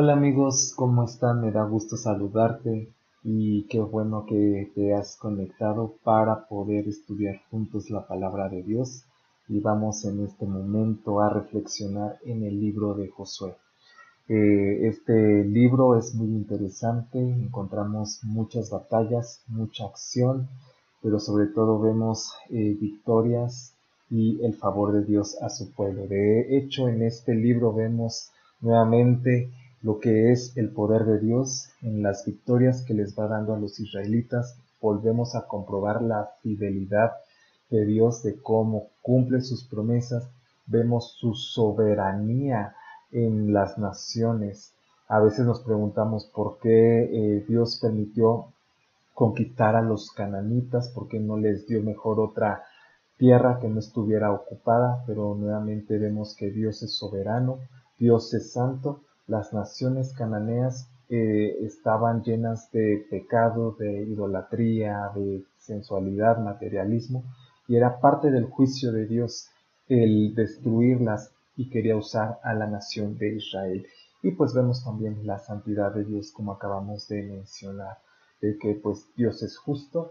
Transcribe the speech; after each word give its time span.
Hola 0.00 0.12
amigos, 0.12 0.74
¿cómo 0.76 1.02
están? 1.02 1.40
Me 1.40 1.50
da 1.50 1.64
gusto 1.64 1.96
saludarte 1.96 2.88
y 3.24 3.64
qué 3.64 3.80
bueno 3.80 4.26
que 4.26 4.70
te 4.72 4.94
has 4.94 5.16
conectado 5.16 5.96
para 6.04 6.46
poder 6.46 6.86
estudiar 6.86 7.40
juntos 7.50 7.90
la 7.90 8.06
palabra 8.06 8.48
de 8.48 8.62
Dios 8.62 9.06
y 9.48 9.58
vamos 9.58 10.04
en 10.04 10.24
este 10.24 10.46
momento 10.46 11.20
a 11.20 11.30
reflexionar 11.30 12.16
en 12.24 12.44
el 12.44 12.60
libro 12.60 12.94
de 12.94 13.08
Josué. 13.08 13.56
Eh, 14.28 14.86
este 14.86 15.42
libro 15.42 15.98
es 15.98 16.14
muy 16.14 16.28
interesante, 16.28 17.18
encontramos 17.18 18.20
muchas 18.22 18.70
batallas, 18.70 19.42
mucha 19.48 19.86
acción, 19.86 20.46
pero 21.02 21.18
sobre 21.18 21.46
todo 21.46 21.80
vemos 21.80 22.34
eh, 22.50 22.76
victorias 22.80 23.74
y 24.10 24.40
el 24.44 24.54
favor 24.54 24.92
de 24.92 25.04
Dios 25.04 25.42
a 25.42 25.48
su 25.50 25.72
pueblo. 25.72 26.06
De 26.06 26.56
hecho, 26.56 26.86
en 26.86 27.02
este 27.02 27.34
libro 27.34 27.72
vemos 27.72 28.30
nuevamente 28.60 29.50
lo 29.82 30.00
que 30.00 30.32
es 30.32 30.56
el 30.56 30.70
poder 30.70 31.04
de 31.04 31.20
Dios 31.20 31.70
en 31.82 32.02
las 32.02 32.24
victorias 32.24 32.82
que 32.82 32.94
les 32.94 33.18
va 33.18 33.28
dando 33.28 33.54
a 33.54 33.58
los 33.58 33.78
israelitas. 33.78 34.58
Volvemos 34.80 35.34
a 35.34 35.46
comprobar 35.46 36.02
la 36.02 36.30
fidelidad 36.42 37.12
de 37.70 37.84
Dios, 37.84 38.22
de 38.22 38.40
cómo 38.40 38.88
cumple 39.02 39.40
sus 39.40 39.64
promesas. 39.64 40.28
Vemos 40.66 41.12
su 41.18 41.34
soberanía 41.34 42.74
en 43.12 43.52
las 43.52 43.78
naciones. 43.78 44.72
A 45.06 45.20
veces 45.20 45.46
nos 45.46 45.60
preguntamos 45.60 46.26
por 46.26 46.58
qué 46.58 47.04
eh, 47.04 47.44
Dios 47.48 47.78
permitió 47.80 48.46
conquistar 49.14 49.74
a 49.76 49.82
los 49.82 50.10
cananitas, 50.10 50.88
por 50.90 51.08
qué 51.08 51.18
no 51.18 51.38
les 51.38 51.66
dio 51.66 51.82
mejor 51.82 52.20
otra 52.20 52.64
tierra 53.16 53.58
que 53.60 53.68
no 53.68 53.80
estuviera 53.80 54.32
ocupada, 54.32 55.02
pero 55.06 55.34
nuevamente 55.34 55.98
vemos 55.98 56.36
que 56.36 56.50
Dios 56.50 56.82
es 56.82 56.92
soberano, 56.92 57.58
Dios 57.98 58.32
es 58.34 58.52
santo 58.52 59.00
las 59.28 59.52
naciones 59.52 60.12
cananeas 60.14 60.90
eh, 61.10 61.58
estaban 61.60 62.22
llenas 62.22 62.72
de 62.72 63.06
pecado, 63.10 63.76
de 63.78 64.02
idolatría, 64.02 65.10
de 65.14 65.44
sensualidad, 65.58 66.38
materialismo, 66.38 67.24
y 67.68 67.76
era 67.76 68.00
parte 68.00 68.30
del 68.30 68.46
juicio 68.46 68.90
de 68.90 69.06
Dios 69.06 69.48
el 69.86 70.34
destruirlas 70.34 71.32
y 71.56 71.70
quería 71.70 71.96
usar 71.96 72.38
a 72.42 72.54
la 72.54 72.66
nación 72.66 73.16
de 73.18 73.36
Israel. 73.36 73.86
Y 74.22 74.32
pues 74.32 74.54
vemos 74.54 74.84
también 74.84 75.26
la 75.26 75.38
santidad 75.38 75.94
de 75.94 76.04
Dios 76.04 76.32
como 76.32 76.52
acabamos 76.52 77.06
de 77.08 77.22
mencionar, 77.22 77.98
de 78.40 78.58
que 78.58 78.74
pues 78.74 79.06
Dios 79.16 79.42
es 79.42 79.56
justo, 79.56 80.10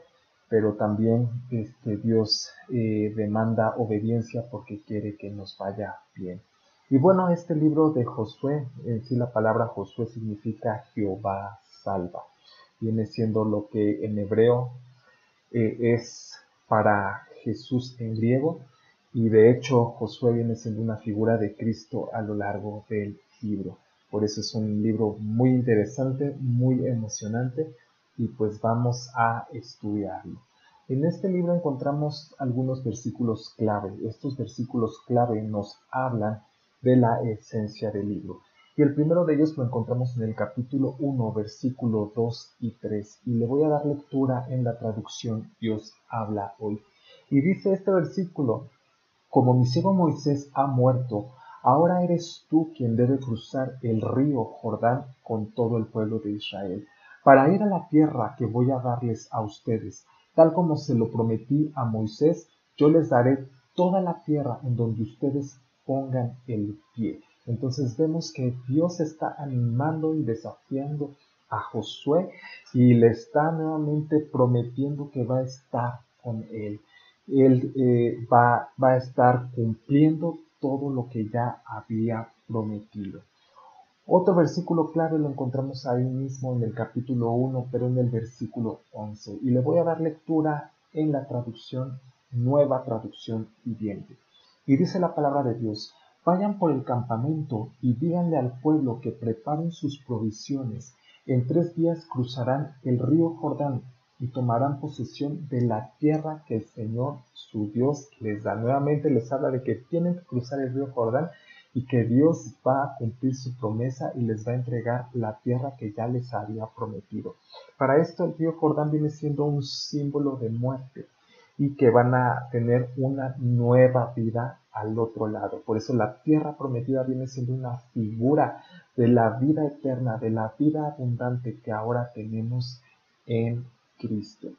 pero 0.49 0.75
también 0.75 1.29
este, 1.51 1.97
Dios 1.97 2.49
eh, 2.69 3.13
demanda 3.15 3.75
obediencia 3.77 4.45
porque 4.49 4.81
quiere 4.83 5.17
que 5.17 5.29
nos 5.29 5.57
vaya 5.57 5.95
bien. 6.15 6.41
Y 6.89 6.97
bueno, 6.97 7.29
este 7.29 7.53
libro 7.53 7.91
de 7.91 8.05
Josué, 8.05 8.65
en 8.85 9.03
sí 9.03 9.17
la 9.17 9.33
palabra 9.33 9.67
Josué 9.67 10.07
significa 10.07 10.85
Jehová 10.93 11.59
salva. 11.83 12.23
Viene 12.79 13.05
siendo 13.05 13.43
lo 13.43 13.67
que 13.67 14.05
en 14.05 14.17
hebreo 14.17 14.69
eh, 15.51 15.77
es 15.81 16.37
para 16.69 17.27
Jesús 17.43 17.97
en 17.99 18.15
griego. 18.15 18.61
Y 19.13 19.27
de 19.27 19.51
hecho 19.51 19.83
Josué 19.83 20.31
viene 20.31 20.55
siendo 20.55 20.81
una 20.81 20.95
figura 20.95 21.37
de 21.37 21.57
Cristo 21.57 22.09
a 22.13 22.21
lo 22.21 22.35
largo 22.35 22.85
del 22.87 23.19
libro. 23.41 23.77
Por 24.09 24.23
eso 24.23 24.39
es 24.39 24.55
un 24.55 24.81
libro 24.81 25.17
muy 25.19 25.49
interesante, 25.49 26.37
muy 26.39 26.87
emocionante 26.87 27.69
y 28.17 28.29
pues 28.29 28.61
vamos 28.61 29.09
a 29.13 29.45
estudiarlo. 29.51 30.39
En 30.87 31.03
este 31.03 31.27
libro 31.27 31.53
encontramos 31.53 32.33
algunos 32.37 32.81
versículos 32.85 33.53
clave. 33.57 33.93
Estos 34.07 34.37
versículos 34.37 35.01
clave 35.05 35.41
nos 35.41 35.77
hablan 35.91 36.41
de 36.81 36.95
la 36.95 37.21
esencia 37.21 37.91
del 37.91 38.09
libro. 38.09 38.41
Y 38.75 38.83
el 38.83 38.93
primero 38.93 39.25
de 39.25 39.33
ellos 39.33 39.57
lo 39.57 39.65
encontramos 39.65 40.15
en 40.17 40.23
el 40.23 40.35
capítulo 40.35 40.95
1, 40.99 41.33
versículo 41.33 42.11
2 42.15 42.57
y 42.59 42.71
3. 42.73 43.21
Y 43.25 43.33
le 43.33 43.47
voy 43.47 43.63
a 43.63 43.69
dar 43.69 43.85
lectura 43.85 44.45
en 44.49 44.63
la 44.63 44.77
traducción 44.77 45.51
Dios 45.59 45.93
habla 46.07 46.53
hoy. 46.59 46.79
Y 47.31 47.41
dice 47.41 47.73
este 47.73 47.91
versículo, 47.91 48.69
como 49.29 49.55
mi 49.55 49.65
siervo 49.65 49.93
Moisés 49.93 50.51
ha 50.53 50.67
muerto, 50.67 51.29
ahora 51.63 52.03
eres 52.03 52.45
tú 52.49 52.71
quien 52.77 52.95
debe 52.95 53.17
cruzar 53.17 53.79
el 53.81 53.99
río 53.99 54.45
Jordán 54.45 55.07
con 55.23 55.51
todo 55.53 55.77
el 55.77 55.87
pueblo 55.87 56.19
de 56.19 56.33
Israel, 56.33 56.85
para 57.23 57.51
ir 57.51 57.63
a 57.63 57.65
la 57.65 57.87
tierra 57.89 58.35
que 58.37 58.45
voy 58.45 58.69
a 58.69 58.77
darles 58.77 59.27
a 59.31 59.41
ustedes. 59.41 60.05
Tal 60.35 60.53
como 60.53 60.77
se 60.77 60.93
lo 60.93 61.11
prometí 61.11 61.71
a 61.75 61.83
Moisés, 61.83 62.47
yo 62.77 62.89
les 62.89 63.09
daré 63.09 63.49
toda 63.75 64.01
la 64.01 64.21
tierra 64.21 64.59
en 64.63 64.75
donde 64.75 65.01
ustedes 65.01 65.59
pongan 65.87 66.37
el 66.45 66.77
pie. 66.93 67.21
Entonces 67.47 67.97
vemos 67.97 68.31
que 68.33 68.53
Dios 68.67 68.99
está 68.99 69.33
animando 69.39 70.13
y 70.13 70.21
desafiando 70.21 71.15
a 71.49 71.59
Josué 71.59 72.29
y 72.73 72.93
le 72.93 73.07
está 73.07 73.51
nuevamente 73.51 74.19
prometiendo 74.19 75.09
que 75.09 75.23
va 75.23 75.39
a 75.39 75.43
estar 75.43 76.01
con 76.21 76.43
él. 76.51 76.81
Él 77.27 77.73
eh, 77.75 78.27
va, 78.31 78.69
a 78.79 78.97
estar 78.97 79.49
cumpliendo 79.55 80.37
todo 80.59 80.89
lo 80.89 81.09
que 81.09 81.27
ya 81.29 81.61
había 81.65 82.29
prometido. 82.47 83.21
Otro 84.05 84.35
versículo 84.35 84.91
clave 84.91 85.19
lo 85.19 85.29
encontramos 85.29 85.85
ahí 85.85 86.03
mismo 86.03 86.53
en 86.55 86.63
el 86.63 86.73
capítulo 86.73 87.31
1, 87.31 87.67
pero 87.71 87.87
en 87.87 87.97
el 87.97 88.09
versículo 88.09 88.81
11. 88.93 89.39
Y 89.41 89.49
le 89.49 89.59
voy 89.59 89.77
a 89.77 89.83
dar 89.83 89.99
lectura 89.99 90.71
en 90.93 91.11
la 91.11 91.27
traducción, 91.27 91.99
nueva 92.31 92.83
traducción 92.83 93.49
viviente. 93.65 94.17
Y 94.67 94.75
dice 94.75 94.99
la 94.99 95.15
palabra 95.15 95.43
de 95.43 95.57
Dios, 95.57 95.93
vayan 96.25 96.59
por 96.59 96.73
el 96.73 96.83
campamento 96.83 97.71
y 97.81 97.93
díganle 97.93 98.35
al 98.35 98.59
pueblo 98.59 98.99
que 98.99 99.13
preparen 99.13 99.71
sus 99.71 100.03
provisiones. 100.05 100.93
En 101.25 101.47
tres 101.47 101.73
días 101.73 102.05
cruzarán 102.05 102.75
el 102.83 102.99
río 102.99 103.29
Jordán 103.35 103.83
y 104.19 104.27
tomarán 104.27 104.81
posesión 104.81 105.47
de 105.47 105.61
la 105.61 105.93
tierra 105.99 106.43
que 106.45 106.57
el 106.57 106.65
Señor 106.65 107.19
su 107.31 107.71
Dios 107.71 108.09
les 108.19 108.43
da. 108.43 108.55
Nuevamente 108.55 109.09
les 109.09 109.31
habla 109.31 109.51
de 109.51 109.63
que 109.63 109.75
tienen 109.75 110.15
que 110.15 110.25
cruzar 110.25 110.59
el 110.59 110.73
río 110.73 110.91
Jordán 110.93 111.29
y 111.73 111.85
que 111.85 112.03
Dios 112.03 112.53
va 112.67 112.83
a 112.83 112.95
cumplir 112.97 113.37
su 113.37 113.55
promesa 113.55 114.11
y 114.15 114.23
les 114.23 114.45
va 114.45 114.51
a 114.51 114.55
entregar 114.55 115.07
la 115.13 115.39
tierra 115.39 115.77
que 115.77 115.93
ya 115.93 116.09
les 116.09 116.33
había 116.33 116.65
prometido. 116.75 117.35
Para 117.77 118.01
esto 118.01 118.25
el 118.25 118.37
río 118.37 118.51
Jordán 118.59 118.91
viene 118.91 119.11
siendo 119.11 119.45
un 119.45 119.63
símbolo 119.63 120.35
de 120.35 120.49
muerte 120.49 121.07
y 121.57 121.75
que 121.75 121.89
van 121.89 122.13
a 122.13 122.49
tener 122.51 122.89
una 122.97 123.35
nueva 123.39 124.13
vida 124.15 124.59
al 124.71 124.97
otro 124.99 125.27
lado. 125.27 125.61
Por 125.65 125.77
eso 125.77 125.93
la 125.95 126.21
tierra 126.21 126.55
prometida 126.55 127.03
viene 127.03 127.27
siendo 127.27 127.53
una 127.53 127.77
figura 127.93 128.63
de 128.95 129.07
la 129.07 129.31
vida 129.31 129.65
eterna, 129.65 130.17
de 130.17 130.29
la 130.29 130.53
vida 130.57 130.87
abundante 130.87 131.59
que 131.63 131.71
ahora 131.71 132.11
tenemos 132.13 132.81
en 133.25 133.65
Cristo. 133.97 134.49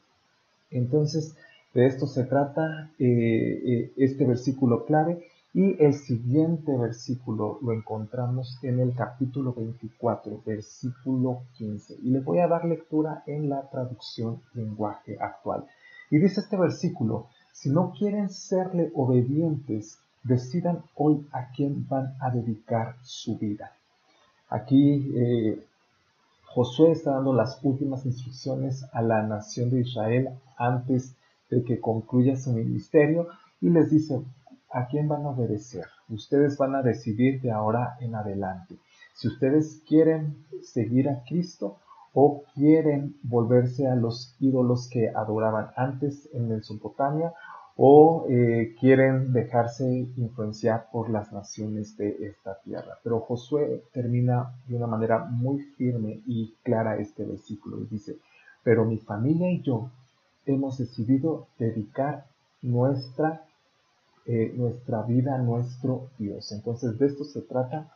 Entonces, 0.71 1.37
de 1.73 1.87
esto 1.87 2.07
se 2.07 2.25
trata 2.25 2.91
eh, 2.99 3.07
eh, 3.07 3.93
este 3.97 4.27
versículo 4.27 4.85
clave 4.85 5.25
y 5.55 5.83
el 5.83 5.95
siguiente 5.95 6.77
versículo 6.77 7.59
lo 7.63 7.73
encontramos 7.73 8.59
en 8.63 8.81
el 8.81 8.95
capítulo 8.95 9.55
24, 9.55 10.43
versículo 10.45 11.43
15. 11.55 11.97
Y 12.03 12.11
le 12.11 12.21
voy 12.21 12.39
a 12.41 12.49
dar 12.49 12.65
lectura 12.65 13.23
en 13.27 13.49
la 13.49 13.69
traducción 13.71 14.43
lenguaje 14.55 15.17
actual. 15.21 15.65
Y 16.11 16.19
dice 16.19 16.41
este 16.41 16.57
versículo, 16.57 17.29
si 17.53 17.71
no 17.71 17.93
quieren 17.93 18.31
serle 18.31 18.91
obedientes, 18.95 19.99
decidan 20.23 20.83
hoy 20.95 21.27
a 21.33 21.51
quién 21.51 21.87
van 21.89 22.15
a 22.21 22.31
dedicar 22.31 22.97
su 23.03 23.37
vida. 23.37 23.73
Aquí 24.49 25.13
eh, 25.15 25.65
Josué 26.47 26.93
está 26.93 27.13
dando 27.13 27.33
las 27.35 27.61
últimas 27.63 28.07
instrucciones 28.07 28.87
a 28.93 29.03
la 29.03 29.23
nación 29.23 29.71
de 29.71 29.81
Israel 29.81 30.31
antes 30.57 31.15
de 31.51 31.63
que 31.63 31.81
concluya 31.81 32.37
su 32.37 32.53
ministerio 32.53 33.29
y 33.61 33.71
les 33.71 33.91
dice 33.91 34.21
a 34.71 34.87
quién 34.87 35.09
van 35.09 35.25
a 35.25 35.31
obedecer. 35.31 35.87
Ustedes 36.09 36.57
van 36.57 36.75
a 36.75 36.83
decidir 36.83 37.41
de 37.41 37.51
ahora 37.51 37.97
en 38.01 38.15
adelante. 38.15 38.77
Si 39.15 39.29
ustedes 39.29 39.83
quieren 39.87 40.45
seguir 40.63 41.09
a 41.09 41.23
Cristo, 41.25 41.79
o 42.15 42.43
quieren 42.55 43.17
volverse 43.23 43.87
a 43.87 43.95
los 43.95 44.35
ídolos 44.41 44.89
que 44.89 45.09
adoraban 45.09 45.71
antes 45.77 46.29
en 46.33 46.49
Mesopotamia 46.49 47.33
o 47.81 48.27
eh, 48.29 48.75
quieren 48.81 49.33
dejarse 49.33 50.09
influenciar 50.17 50.89
por 50.91 51.11
las 51.11 51.33
naciones 51.33 51.97
de 51.97 52.09
esta 52.27 52.59
tierra. 52.65 52.99
Pero 53.05 53.21
Josué 53.21 53.85
termina 53.93 54.53
de 54.67 54.75
una 54.75 54.89
manera 54.89 55.25
muy 55.25 55.61
firme 55.77 56.21
y 56.27 56.55
clara 56.65 56.99
este 56.99 57.25
versículo 57.25 57.81
y 57.81 57.87
dice, 57.87 58.17
pero 58.65 58.85
mi 58.85 58.99
familia 58.99 59.49
y 59.53 59.63
yo 59.63 59.91
hemos 60.45 60.79
decidido 60.79 61.47
dedicar 61.57 62.27
nuestra, 62.63 63.47
eh, 64.27 64.53
nuestra 64.57 65.03
vida 65.03 65.37
a 65.37 65.39
nuestro 65.39 66.11
Dios. 66.19 66.51
Entonces 66.51 66.99
de 66.99 67.07
esto 67.07 67.23
se 67.23 67.43
trata. 67.43 67.93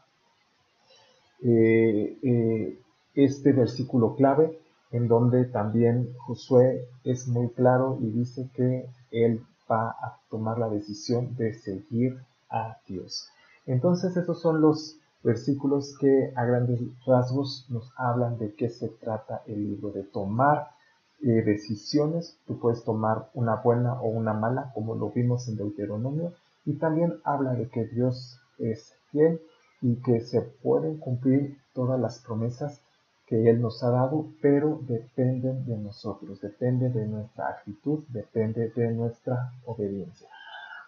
Eh, 1.43 2.79
este 3.15 3.53
versículo 3.53 4.15
clave 4.17 4.59
en 4.91 5.09
donde 5.09 5.45
también 5.47 6.13
Josué 6.27 6.87
es 7.05 7.27
muy 7.27 7.49
claro 7.51 7.99
y 8.01 8.11
dice 8.11 8.49
que 8.55 8.89
él 9.11 9.43
va 9.71 9.91
a 9.91 10.19
tomar 10.31 10.59
la 10.59 10.69
decisión 10.69 11.35
de 11.37 11.55
seguir 11.55 12.19
a 12.51 12.77
Dios. 12.87 13.29
Entonces 13.67 14.17
esos 14.17 14.41
son 14.41 14.61
los 14.61 14.99
versículos 15.23 15.97
que 15.99 16.33
a 16.37 16.45
grandes 16.45 16.81
rasgos 17.07 17.67
nos 17.71 17.91
hablan 17.97 18.39
de 18.39 18.55
qué 18.55 18.69
se 18.69 18.89
trata 18.89 19.43
el 19.47 19.65
libro, 19.65 19.91
de 19.91 20.03
tomar 20.03 20.71
eh, 21.23 21.43
decisiones, 21.43 22.37
tú 22.47 22.59
puedes 22.59 22.83
tomar 22.85 23.31
una 23.35 23.57
buena 23.57 23.95
o 24.01 24.09
una 24.09 24.33
mala, 24.33 24.73
como 24.75 24.95
lo 24.95 25.11
vimos 25.11 25.49
en 25.49 25.57
Deuteronomio, 25.57 26.33
y 26.67 26.75
también 26.75 27.15
habla 27.25 27.55
de 27.55 27.69
que 27.69 27.87
Dios 27.87 28.39
es 28.59 28.95
fiel 29.11 29.41
y 29.81 29.97
que 29.97 30.21
se 30.21 30.43
pueden 30.43 30.99
cumplir 30.99 31.59
todas 31.75 32.01
las 32.01 32.19
promesas 32.19 32.81
que 33.33 33.49
Él 33.49 33.63
nos 33.63 33.83
ha 33.83 33.89
dado, 33.89 34.27
pero 34.43 34.81
dependen 34.87 35.65
de 35.65 35.79
nosotros, 35.79 36.43
depende 36.43 36.91
de 36.91 37.07
nuestra 37.07 37.49
actitud, 37.49 38.05
depende 38.11 38.69
de 38.77 38.93
nuestra 38.93 39.55
obediencia. 39.65 40.29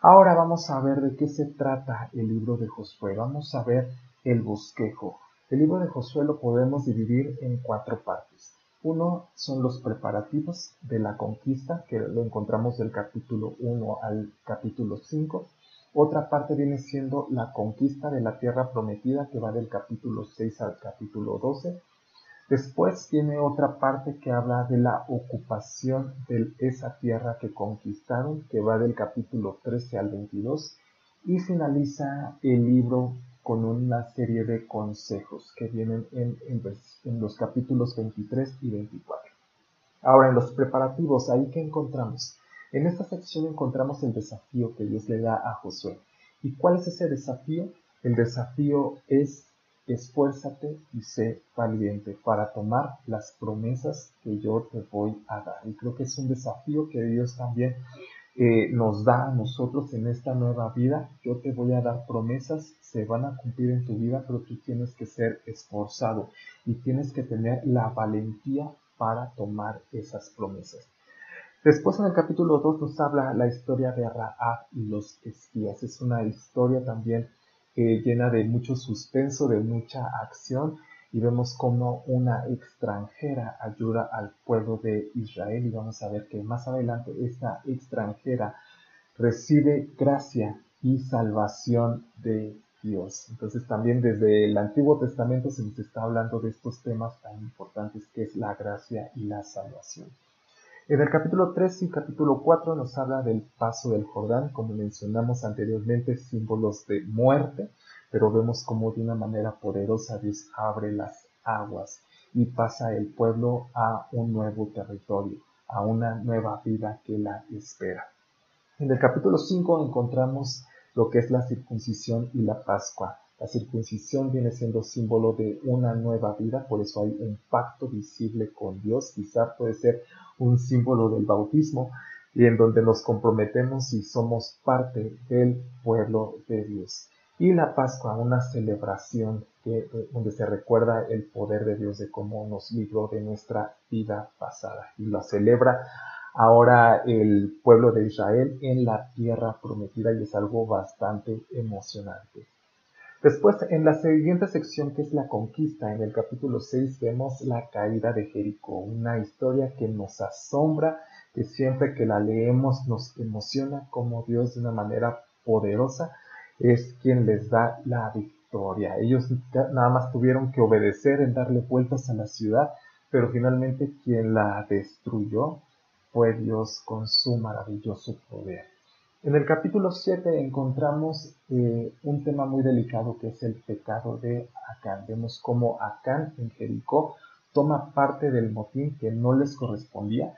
Ahora 0.03 0.35
vamos 0.35 0.69
a 0.69 0.79
ver 0.81 1.01
de 1.01 1.17
qué 1.17 1.27
se 1.27 1.47
trata 1.47 2.11
el 2.13 2.29
libro 2.29 2.59
de 2.59 2.67
Josué. 2.67 3.17
Vamos 3.17 3.55
a 3.55 3.65
ver 3.65 3.89
el 4.25 4.43
bosquejo. 4.43 5.21
El 5.49 5.61
libro 5.61 5.79
de 5.79 5.87
Josué 5.87 6.27
lo 6.27 6.39
podemos 6.39 6.85
dividir 6.85 7.39
en 7.41 7.63
cuatro 7.63 8.03
partes. 8.03 8.53
Uno 8.83 9.29
son 9.35 9.63
los 9.63 9.81
preparativos 9.81 10.75
de 10.83 10.99
la 10.99 11.17
conquista, 11.17 11.87
que 11.89 11.99
lo 11.99 12.23
encontramos 12.23 12.77
del 12.77 12.91
capítulo 12.91 13.55
1 13.59 13.99
al 14.03 14.35
capítulo 14.45 14.99
5. 14.99 15.47
Otra 15.95 16.29
parte 16.29 16.55
viene 16.55 16.77
siendo 16.77 17.27
la 17.31 17.55
conquista 17.55 18.11
de 18.11 18.21
la 18.21 18.39
tierra 18.39 18.71
prometida, 18.71 19.31
que 19.33 19.39
va 19.39 19.51
del 19.51 19.71
capítulo 19.71 20.27
6 20.27 20.61
al 20.61 20.79
capítulo 20.79 21.39
12. 21.39 21.81
Después 22.49 23.09
tiene 23.09 23.39
otra 23.39 23.79
parte 23.79 24.19
que 24.19 24.31
habla 24.31 24.65
de 24.65 24.77
la 24.77 25.07
ocupación 25.09 26.15
de 26.29 26.53
esa 26.59 26.99
tierra 26.99 27.39
que 27.41 27.55
conquistaron, 27.55 28.43
que 28.51 28.61
va 28.61 28.79
del 28.79 28.95
capítulo 28.95 29.61
13 29.63 29.99
al 29.99 30.11
22. 30.11 30.77
Y 31.25 31.39
finaliza 31.39 32.37
el 32.43 32.67
libro 32.67 33.15
con 33.43 33.65
una 33.65 34.05
serie 34.11 34.45
de 34.45 34.67
consejos 34.67 35.53
que 35.57 35.69
vienen 35.69 36.07
en, 36.13 36.39
los 37.19 37.37
capítulos 37.37 37.97
23 37.97 38.59
y 38.61 38.71
24. 38.71 39.33
Ahora, 40.03 40.29
en 40.29 40.35
los 40.35 40.53
preparativos, 40.53 41.31
ahí 41.31 41.51
que 41.51 41.63
encontramos. 41.63 42.39
En 42.73 42.87
esta 42.87 43.05
sección 43.05 43.47
encontramos 43.47 44.03
el 44.03 44.13
desafío 44.13 44.75
que 44.77 44.85
Dios 44.85 45.09
le 45.09 45.21
da 45.21 45.37
a 45.37 45.55
Josué. 45.55 45.99
¿Y 46.43 46.55
cuál 46.57 46.77
es 46.77 46.89
ese 46.89 47.09
desafío? 47.09 47.71
El 48.03 48.15
desafío 48.15 48.97
es 49.09 49.47
esfuérzate 49.87 50.79
y 50.93 51.03
sé 51.03 51.43
valiente 51.57 52.17
para 52.25 52.53
tomar 52.53 52.99
las 53.07 53.37
promesas 53.39 54.13
que 54.23 54.39
yo 54.39 54.69
te 54.73 54.81
voy 54.91 55.23
a 55.29 55.41
dar. 55.41 55.61
Y 55.65 55.75
creo 55.75 55.95
que 55.95 56.05
es 56.05 56.19
un 56.19 56.29
desafío 56.29 56.89
que 56.89 57.03
Dios 57.03 57.37
también 57.37 57.77
nos 58.73 59.05
da 59.05 59.29
a 59.29 59.35
nosotros 59.35 59.95
en 59.95 60.09
esta 60.09 60.35
nueva 60.35 60.71
vida. 60.71 61.09
Yo 61.23 61.37
te 61.37 61.53
voy 61.53 61.73
a 61.73 61.81
dar 61.81 62.05
promesas, 62.07 62.75
se 62.81 63.05
van 63.05 63.25
a 63.25 63.37
cumplir 63.37 63.71
en 63.71 63.85
tu 63.85 63.97
vida, 63.97 64.25
pero 64.27 64.41
tú 64.41 64.57
tienes 64.65 64.95
que 64.95 65.07
ser 65.07 65.41
esforzado 65.47 66.31
y 66.65 66.75
tienes 66.75 67.13
que 67.13 67.23
tener 67.23 67.65
la 67.65 67.91
valentía 67.91 68.73
para 68.97 69.31
tomar 69.37 69.83
esas 69.93 70.31
promesas. 70.31 70.89
Después 71.65 71.99
en 71.99 72.07
el 72.07 72.13
capítulo 72.13 72.59
2 72.59 72.81
nos 72.81 73.01
habla 73.01 73.33
la 73.35 73.47
historia 73.47 73.93
de 73.93 74.09
Raab 74.09 74.67
y 74.73 74.85
los 74.87 75.19
espías. 75.25 75.83
Es 75.83 76.01
una 76.01 76.23
historia 76.25 76.85
también 76.85 77.29
eh, 77.77 78.03
llena 78.05 78.31
de 78.31 78.45
mucho 78.45 78.77
suspenso, 78.77 79.49
de 79.49 79.59
mucha 79.59 80.07
acción 80.23 80.79
y 81.13 81.21
vemos 81.21 81.55
cómo 81.57 82.03
una 82.07 82.47
extranjera 82.49 83.57
ayuda 83.61 84.09
al 84.13 84.33
pueblo 84.45 84.81
de 84.83 85.11
Israel 85.15 85.65
y 85.65 85.71
vamos 85.71 86.03
a 86.03 86.09
ver 86.09 86.29
que 86.29 86.43
más 86.43 86.67
adelante 86.67 87.13
esta 87.25 87.63
extranjera 87.67 88.57
recibe 89.17 89.91
gracia 89.97 90.61
y 90.83 90.99
salvación 90.99 92.07
de 92.17 92.57
Dios. 92.83 93.29
Entonces 93.31 93.67
también 93.67 94.01
desde 94.01 94.45
el 94.45 94.59
Antiguo 94.59 94.99
Testamento 94.99 95.51
se 95.51 95.63
nos 95.63 95.79
está 95.79 96.03
hablando 96.03 96.41
de 96.41 96.51
estos 96.51 96.83
temas 96.83 97.21
tan 97.23 97.39
importantes 97.39 98.07
que 98.09 98.25
es 98.25 98.37
la 98.37 98.55
gracia 98.55 99.11
y 99.15 99.25
la 99.25 99.43
salvación. 99.43 100.09
En 100.87 101.01
el 101.01 101.09
capítulo 101.09 101.55
3 101.55 101.85
y 101.85 101.89
capítulo 101.89 102.43
4 102.43 102.75
nos 102.75 102.99
habla 102.99 103.23
del 103.23 103.41
paso 103.57 103.89
del 103.89 104.05
Jordán, 104.05 104.51
como 104.51 104.75
mencionamos 104.75 105.43
anteriormente, 105.43 106.19
símbolos 106.19 106.87
de 106.87 107.01
muerte, 107.07 107.71
pero 108.11 108.31
vemos 108.31 108.65
cómo 108.67 108.93
de 108.93 109.01
una 109.01 109.15
manera 109.15 109.53
poderosa 109.53 110.19
Dios 110.19 110.51
abre 110.55 110.93
las 110.93 111.27
aguas 111.43 112.03
y 112.35 112.45
pasa 112.45 112.95
el 112.95 113.07
pueblo 113.07 113.69
a 113.73 114.09
un 114.13 114.35
nuevo 114.35 114.73
territorio, 114.75 115.39
a 115.69 115.81
una 115.81 116.17
nueva 116.17 116.61
vida 116.63 117.01
que 117.03 117.17
la 117.17 117.47
espera. 117.57 118.05
En 118.79 118.91
el 118.91 118.99
capítulo 118.99 119.39
5 119.39 119.87
encontramos 119.87 120.67
lo 120.95 121.09
que 121.09 121.21
es 121.21 121.31
la 121.31 121.47
circuncisión 121.47 122.29
y 122.35 122.43
la 122.43 122.63
Pascua. 122.63 123.24
La 123.45 123.49
circuncisión 123.49 124.33
viene 124.33 124.53
siendo 124.53 124.83
símbolo 124.83 125.35
de 125.35 125.61
una 125.65 125.95
nueva 125.95 126.35
vida, 126.39 126.67
por 126.67 126.81
eso 126.81 127.03
hay 127.03 127.15
un 127.21 127.39
pacto 127.51 127.89
visible 127.89 128.51
con 128.51 128.81
Dios. 128.81 129.13
Quizá 129.15 129.55
puede 129.55 129.75
ser 129.75 130.03
un 130.39 130.59
símbolo 130.59 131.11
del 131.11 131.27
bautismo 131.27 131.91
y 132.33 132.47
en 132.47 132.57
donde 132.57 132.81
nos 132.81 133.03
comprometemos 133.03 133.93
y 133.93 134.01
somos 134.03 134.59
parte 134.65 135.19
del 135.29 135.63
pueblo 135.83 136.37
de 136.49 136.65
Dios 136.65 137.11
y 137.39 137.53
la 137.53 137.75
Pascua, 137.75 138.17
una 138.17 138.41
celebración 138.41 139.45
que, 139.63 139.91
donde 140.11 140.31
se 140.31 140.47
recuerda 140.47 141.07
el 141.11 141.25
poder 141.25 141.67
de 141.67 141.77
Dios 141.77 141.99
de 141.99 142.11
cómo 142.11 142.47
nos 142.49 142.71
libró 142.73 143.09
de 143.09 143.21
nuestra 143.21 143.77
vida 143.91 144.31
pasada. 144.39 144.93
Y 144.97 145.05
la 145.05 145.21
celebra 145.21 145.87
ahora 146.33 147.03
el 147.05 147.61
pueblo 147.63 147.93
de 147.93 148.07
Israel 148.07 148.59
en 148.63 148.87
la 148.87 149.11
tierra 149.13 149.59
prometida 149.61 150.15
y 150.15 150.23
es 150.23 150.35
algo 150.35 150.65
bastante 150.65 151.43
emocionante. 151.51 152.47
Después, 153.25 153.57
en 153.71 153.87
la 153.87 153.95
siguiente 153.95 154.47
sección 154.49 154.95
que 154.95 155.01
es 155.01 155.15
la 155.15 155.29
conquista, 155.29 155.95
en 155.95 156.03
el 156.03 156.13
capítulo 156.13 156.61
6 156.61 157.01
vemos 157.01 157.41
la 157.41 157.71
caída 157.71 158.13
de 158.13 158.27
Jericó, 158.27 158.81
una 158.81 159.17
historia 159.17 159.73
que 159.79 159.89
nos 159.89 160.21
asombra, 160.21 161.01
que 161.33 161.45
siempre 161.45 161.95
que 161.95 162.05
la 162.05 162.21
leemos 162.21 162.87
nos 162.87 163.19
emociona 163.19 163.89
como 163.89 164.25
Dios 164.25 164.55
de 164.55 164.61
una 164.61 164.73
manera 164.73 165.25
poderosa 165.43 166.15
es 166.59 166.97
quien 167.01 167.25
les 167.25 167.49
da 167.49 167.81
la 167.87 168.13
victoria. 168.15 168.99
Ellos 168.99 169.31
nada 169.73 169.89
más 169.89 170.13
tuvieron 170.13 170.53
que 170.53 170.61
obedecer 170.61 171.23
en 171.23 171.33
darle 171.33 171.61
vueltas 171.61 172.11
a 172.11 172.15
la 172.15 172.27
ciudad, 172.27 172.75
pero 173.09 173.31
finalmente 173.31 173.95
quien 174.05 174.35
la 174.35 174.67
destruyó 174.69 175.61
fue 176.13 176.35
Dios 176.35 176.83
con 176.85 177.09
su 177.09 177.39
maravilloso 177.39 178.19
poder. 178.29 178.74
En 179.25 179.35
el 179.35 179.47
capítulo 179.47 179.91
7 179.91 180.39
encontramos 180.39 181.35
eh, 181.49 181.95
un 182.03 182.25
tema 182.25 182.45
muy 182.45 182.63
delicado 182.63 183.17
que 183.19 183.29
es 183.29 183.43
el 183.43 183.55
pecado 183.55 184.19
de 184.19 184.51
Acán. 184.69 185.07
Vemos 185.09 185.41
cómo 185.43 185.81
Acán 185.81 186.35
en 186.37 186.51
Jericó 186.51 187.17
toma 187.55 187.95
parte 187.95 188.31
del 188.31 188.53
motín 188.53 188.99
que 188.99 189.11
no 189.11 189.33
les 189.33 189.57
correspondía 189.57 190.35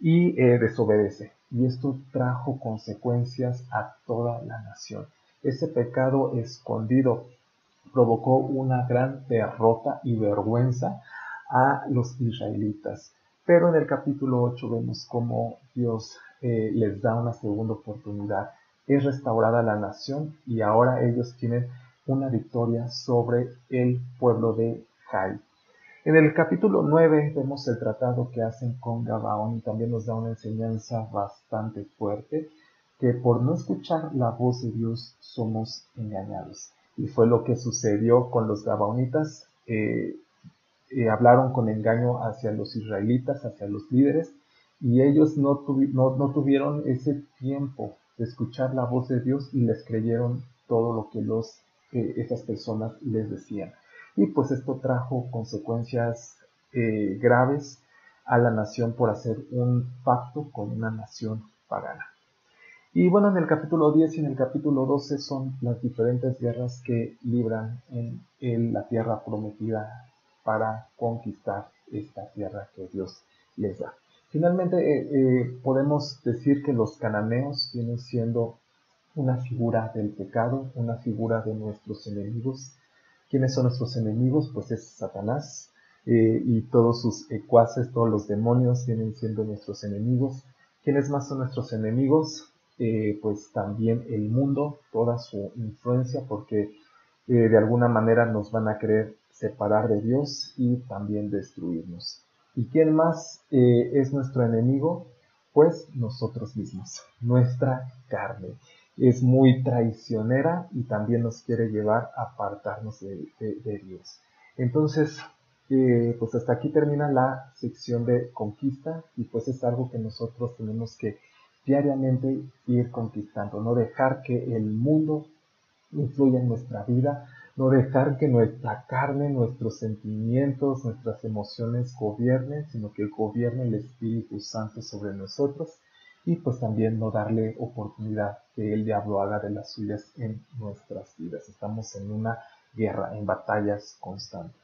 y 0.00 0.40
eh, 0.40 0.58
desobedece. 0.58 1.32
Y 1.50 1.66
esto 1.66 1.98
trajo 2.14 2.58
consecuencias 2.58 3.62
a 3.70 3.96
toda 4.06 4.40
la 4.40 4.62
nación. 4.62 5.04
Ese 5.42 5.68
pecado 5.68 6.32
escondido 6.38 7.26
provocó 7.92 8.38
una 8.38 8.86
gran 8.86 9.26
derrota 9.28 10.00
y 10.02 10.16
vergüenza 10.16 11.02
a 11.50 11.84
los 11.90 12.18
israelitas. 12.18 13.12
Pero 13.44 13.68
en 13.68 13.74
el 13.74 13.86
capítulo 13.86 14.42
8 14.44 14.70
vemos 14.70 15.06
cómo 15.10 15.58
Dios 15.74 16.16
eh, 16.42 16.70
les 16.74 17.00
da 17.00 17.14
una 17.14 17.32
segunda 17.32 17.74
oportunidad. 17.74 18.50
Es 18.86 19.04
restaurada 19.04 19.62
la 19.62 19.76
nación 19.76 20.36
y 20.46 20.62
ahora 20.62 21.04
ellos 21.04 21.36
tienen 21.38 21.68
una 22.06 22.28
victoria 22.28 22.88
sobre 22.88 23.50
el 23.68 24.00
pueblo 24.18 24.54
de 24.54 24.84
Jai. 25.10 25.38
En 26.04 26.16
el 26.16 26.32
capítulo 26.32 26.82
9 26.82 27.34
vemos 27.36 27.68
el 27.68 27.78
tratado 27.78 28.30
que 28.32 28.42
hacen 28.42 28.74
con 28.80 29.04
Gabaón 29.04 29.58
y 29.58 29.60
también 29.60 29.90
nos 29.90 30.06
da 30.06 30.14
una 30.14 30.30
enseñanza 30.30 31.06
bastante 31.12 31.84
fuerte 31.98 32.48
que 32.98 33.12
por 33.14 33.42
no 33.42 33.54
escuchar 33.54 34.14
la 34.14 34.30
voz 34.30 34.62
de 34.62 34.70
Dios 34.70 35.14
somos 35.20 35.86
engañados. 35.96 36.70
Y 36.96 37.06
fue 37.06 37.26
lo 37.26 37.44
que 37.44 37.56
sucedió 37.56 38.30
con 38.30 38.48
los 38.48 38.64
gabaonitas. 38.64 39.46
Eh, 39.66 40.16
eh, 40.90 41.08
hablaron 41.08 41.52
con 41.52 41.68
engaño 41.68 42.22
hacia 42.24 42.50
los 42.50 42.76
israelitas, 42.76 43.44
hacia 43.44 43.66
los 43.66 43.90
líderes, 43.90 44.32
y 44.80 45.02
ellos 45.02 45.36
no, 45.36 45.58
tuvieron 46.32 46.82
ese 46.86 47.22
tiempo 47.38 47.96
de 48.16 48.24
escuchar 48.24 48.74
la 48.74 48.84
voz 48.84 49.08
de 49.08 49.20
Dios 49.20 49.50
y 49.52 49.60
les 49.60 49.84
creyeron 49.84 50.42
todo 50.68 50.92
lo 50.94 51.10
que 51.10 51.20
los, 51.20 51.60
eh, 51.92 52.14
esas 52.16 52.42
personas 52.42 52.92
les 53.02 53.30
decían. 53.30 53.72
Y 54.16 54.26
pues 54.26 54.50
esto 54.50 54.78
trajo 54.82 55.30
consecuencias 55.30 56.36
graves 56.72 57.82
a 58.24 58.38
la 58.38 58.52
nación 58.52 58.92
por 58.92 59.10
hacer 59.10 59.38
un 59.50 59.90
pacto 60.04 60.50
con 60.52 60.70
una 60.70 60.90
nación 60.90 61.42
pagana. 61.68 62.06
Y 62.92 63.08
bueno, 63.08 63.30
en 63.30 63.36
el 63.36 63.46
capítulo 63.46 63.92
10 63.92 64.16
y 64.16 64.20
en 64.20 64.26
el 64.26 64.36
capítulo 64.36 64.84
12 64.84 65.18
son 65.18 65.56
las 65.60 65.80
diferentes 65.80 66.40
guerras 66.40 66.82
que 66.84 67.16
libran 67.22 67.80
en, 67.90 68.72
la 68.72 68.88
tierra 68.88 69.22
prometida 69.24 70.10
para 70.42 70.88
conquistar 70.96 71.68
esta 71.92 72.26
tierra 72.32 72.68
que 72.74 72.88
Dios 72.92 73.22
les 73.56 73.78
da. 73.78 73.94
Finalmente, 74.30 74.76
eh, 74.78 75.08
eh, 75.10 75.58
podemos 75.60 76.22
decir 76.22 76.62
que 76.62 76.72
los 76.72 76.96
cananeos 76.96 77.72
vienen 77.74 77.98
siendo 77.98 78.58
una 79.16 79.38
figura 79.38 79.90
del 79.92 80.10
pecado, 80.10 80.70
una 80.76 80.98
figura 80.98 81.40
de 81.40 81.52
nuestros 81.52 82.06
enemigos. 82.06 82.76
¿Quiénes 83.28 83.54
son 83.54 83.64
nuestros 83.64 83.96
enemigos? 83.96 84.52
Pues 84.54 84.70
es 84.70 84.86
Satanás 84.86 85.70
eh, 86.06 86.40
y 86.44 86.60
todos 86.62 87.02
sus 87.02 87.28
ecuaces, 87.32 87.90
todos 87.90 88.08
los 88.08 88.28
demonios 88.28 88.86
vienen 88.86 89.16
siendo 89.16 89.42
nuestros 89.42 89.82
enemigos. 89.82 90.44
¿Quiénes 90.84 91.10
más 91.10 91.26
son 91.28 91.38
nuestros 91.38 91.72
enemigos? 91.72 92.46
Pues 93.20 93.52
también 93.52 94.06
el 94.08 94.30
mundo, 94.30 94.78
toda 94.90 95.18
su 95.18 95.52
influencia, 95.56 96.22
porque 96.26 96.72
de 97.26 97.58
alguna 97.58 97.88
manera 97.88 98.24
nos 98.24 98.50
van 98.50 98.68
a 98.68 98.78
querer 98.78 99.16
separar 99.30 99.90
de 99.90 100.00
Dios 100.00 100.54
y 100.56 100.76
también 100.88 101.30
destruirnos. 101.30 102.24
¿Y 102.54 102.66
quién 102.66 102.94
más 102.94 103.44
es 103.50 104.12
nuestro 104.12 104.44
enemigo? 104.44 105.06
Pues 105.52 105.88
nosotros 105.94 106.56
mismos, 106.56 107.02
nuestra 107.20 107.88
carne 108.08 108.56
es 109.00 109.22
muy 109.22 109.62
traicionera 109.62 110.68
y 110.72 110.82
también 110.82 111.22
nos 111.22 111.42
quiere 111.42 111.68
llevar 111.68 112.10
a 112.16 112.24
apartarnos 112.24 113.00
de, 113.00 113.78
Dios. 113.84 114.20
Entonces, 114.56 115.18
eh, 115.70 116.14
pues 116.18 116.34
hasta 116.34 116.52
aquí 116.52 116.68
termina 116.68 117.10
la 117.10 117.50
sección 117.54 118.04
de 118.04 118.30
conquista 118.32 119.02
y 119.16 119.24
pues 119.24 119.48
es 119.48 119.64
algo 119.64 119.90
que 119.90 119.98
nosotros 119.98 120.56
tenemos 120.56 120.96
que 120.96 121.18
diariamente 121.64 122.42
ir 122.66 122.90
conquistando, 122.90 123.60
no 123.62 123.74
dejar 123.74 124.22
que 124.22 124.56
el 124.56 124.64
mundo 124.64 125.26
influya 125.92 126.40
en 126.40 126.48
nuestra 126.48 126.84
vida, 126.84 127.26
no 127.60 127.68
dejar 127.68 128.16
que 128.16 128.26
nuestra 128.26 128.86
carne, 128.88 129.28
nuestros 129.28 129.80
sentimientos, 129.80 130.82
nuestras 130.82 131.22
emociones 131.24 131.94
gobiernen, 131.94 132.66
sino 132.70 132.90
que 132.94 133.06
gobierne 133.06 133.64
el 133.64 133.74
Espíritu 133.74 134.40
Santo 134.40 134.80
sobre 134.80 135.12
nosotros 135.12 135.78
y 136.24 136.36
pues 136.36 136.58
también 136.58 136.98
no 136.98 137.10
darle 137.10 137.56
oportunidad 137.58 138.38
que 138.56 138.72
el 138.72 138.86
diablo 138.86 139.20
haga 139.20 139.40
de 139.40 139.50
las 139.50 139.74
suyas 139.74 140.10
en 140.16 140.42
nuestras 140.58 141.14
vidas. 141.18 141.50
Estamos 141.50 141.94
en 141.96 142.10
una 142.10 142.38
guerra, 142.72 143.14
en 143.14 143.26
batallas 143.26 143.94
constantes. 144.00 144.59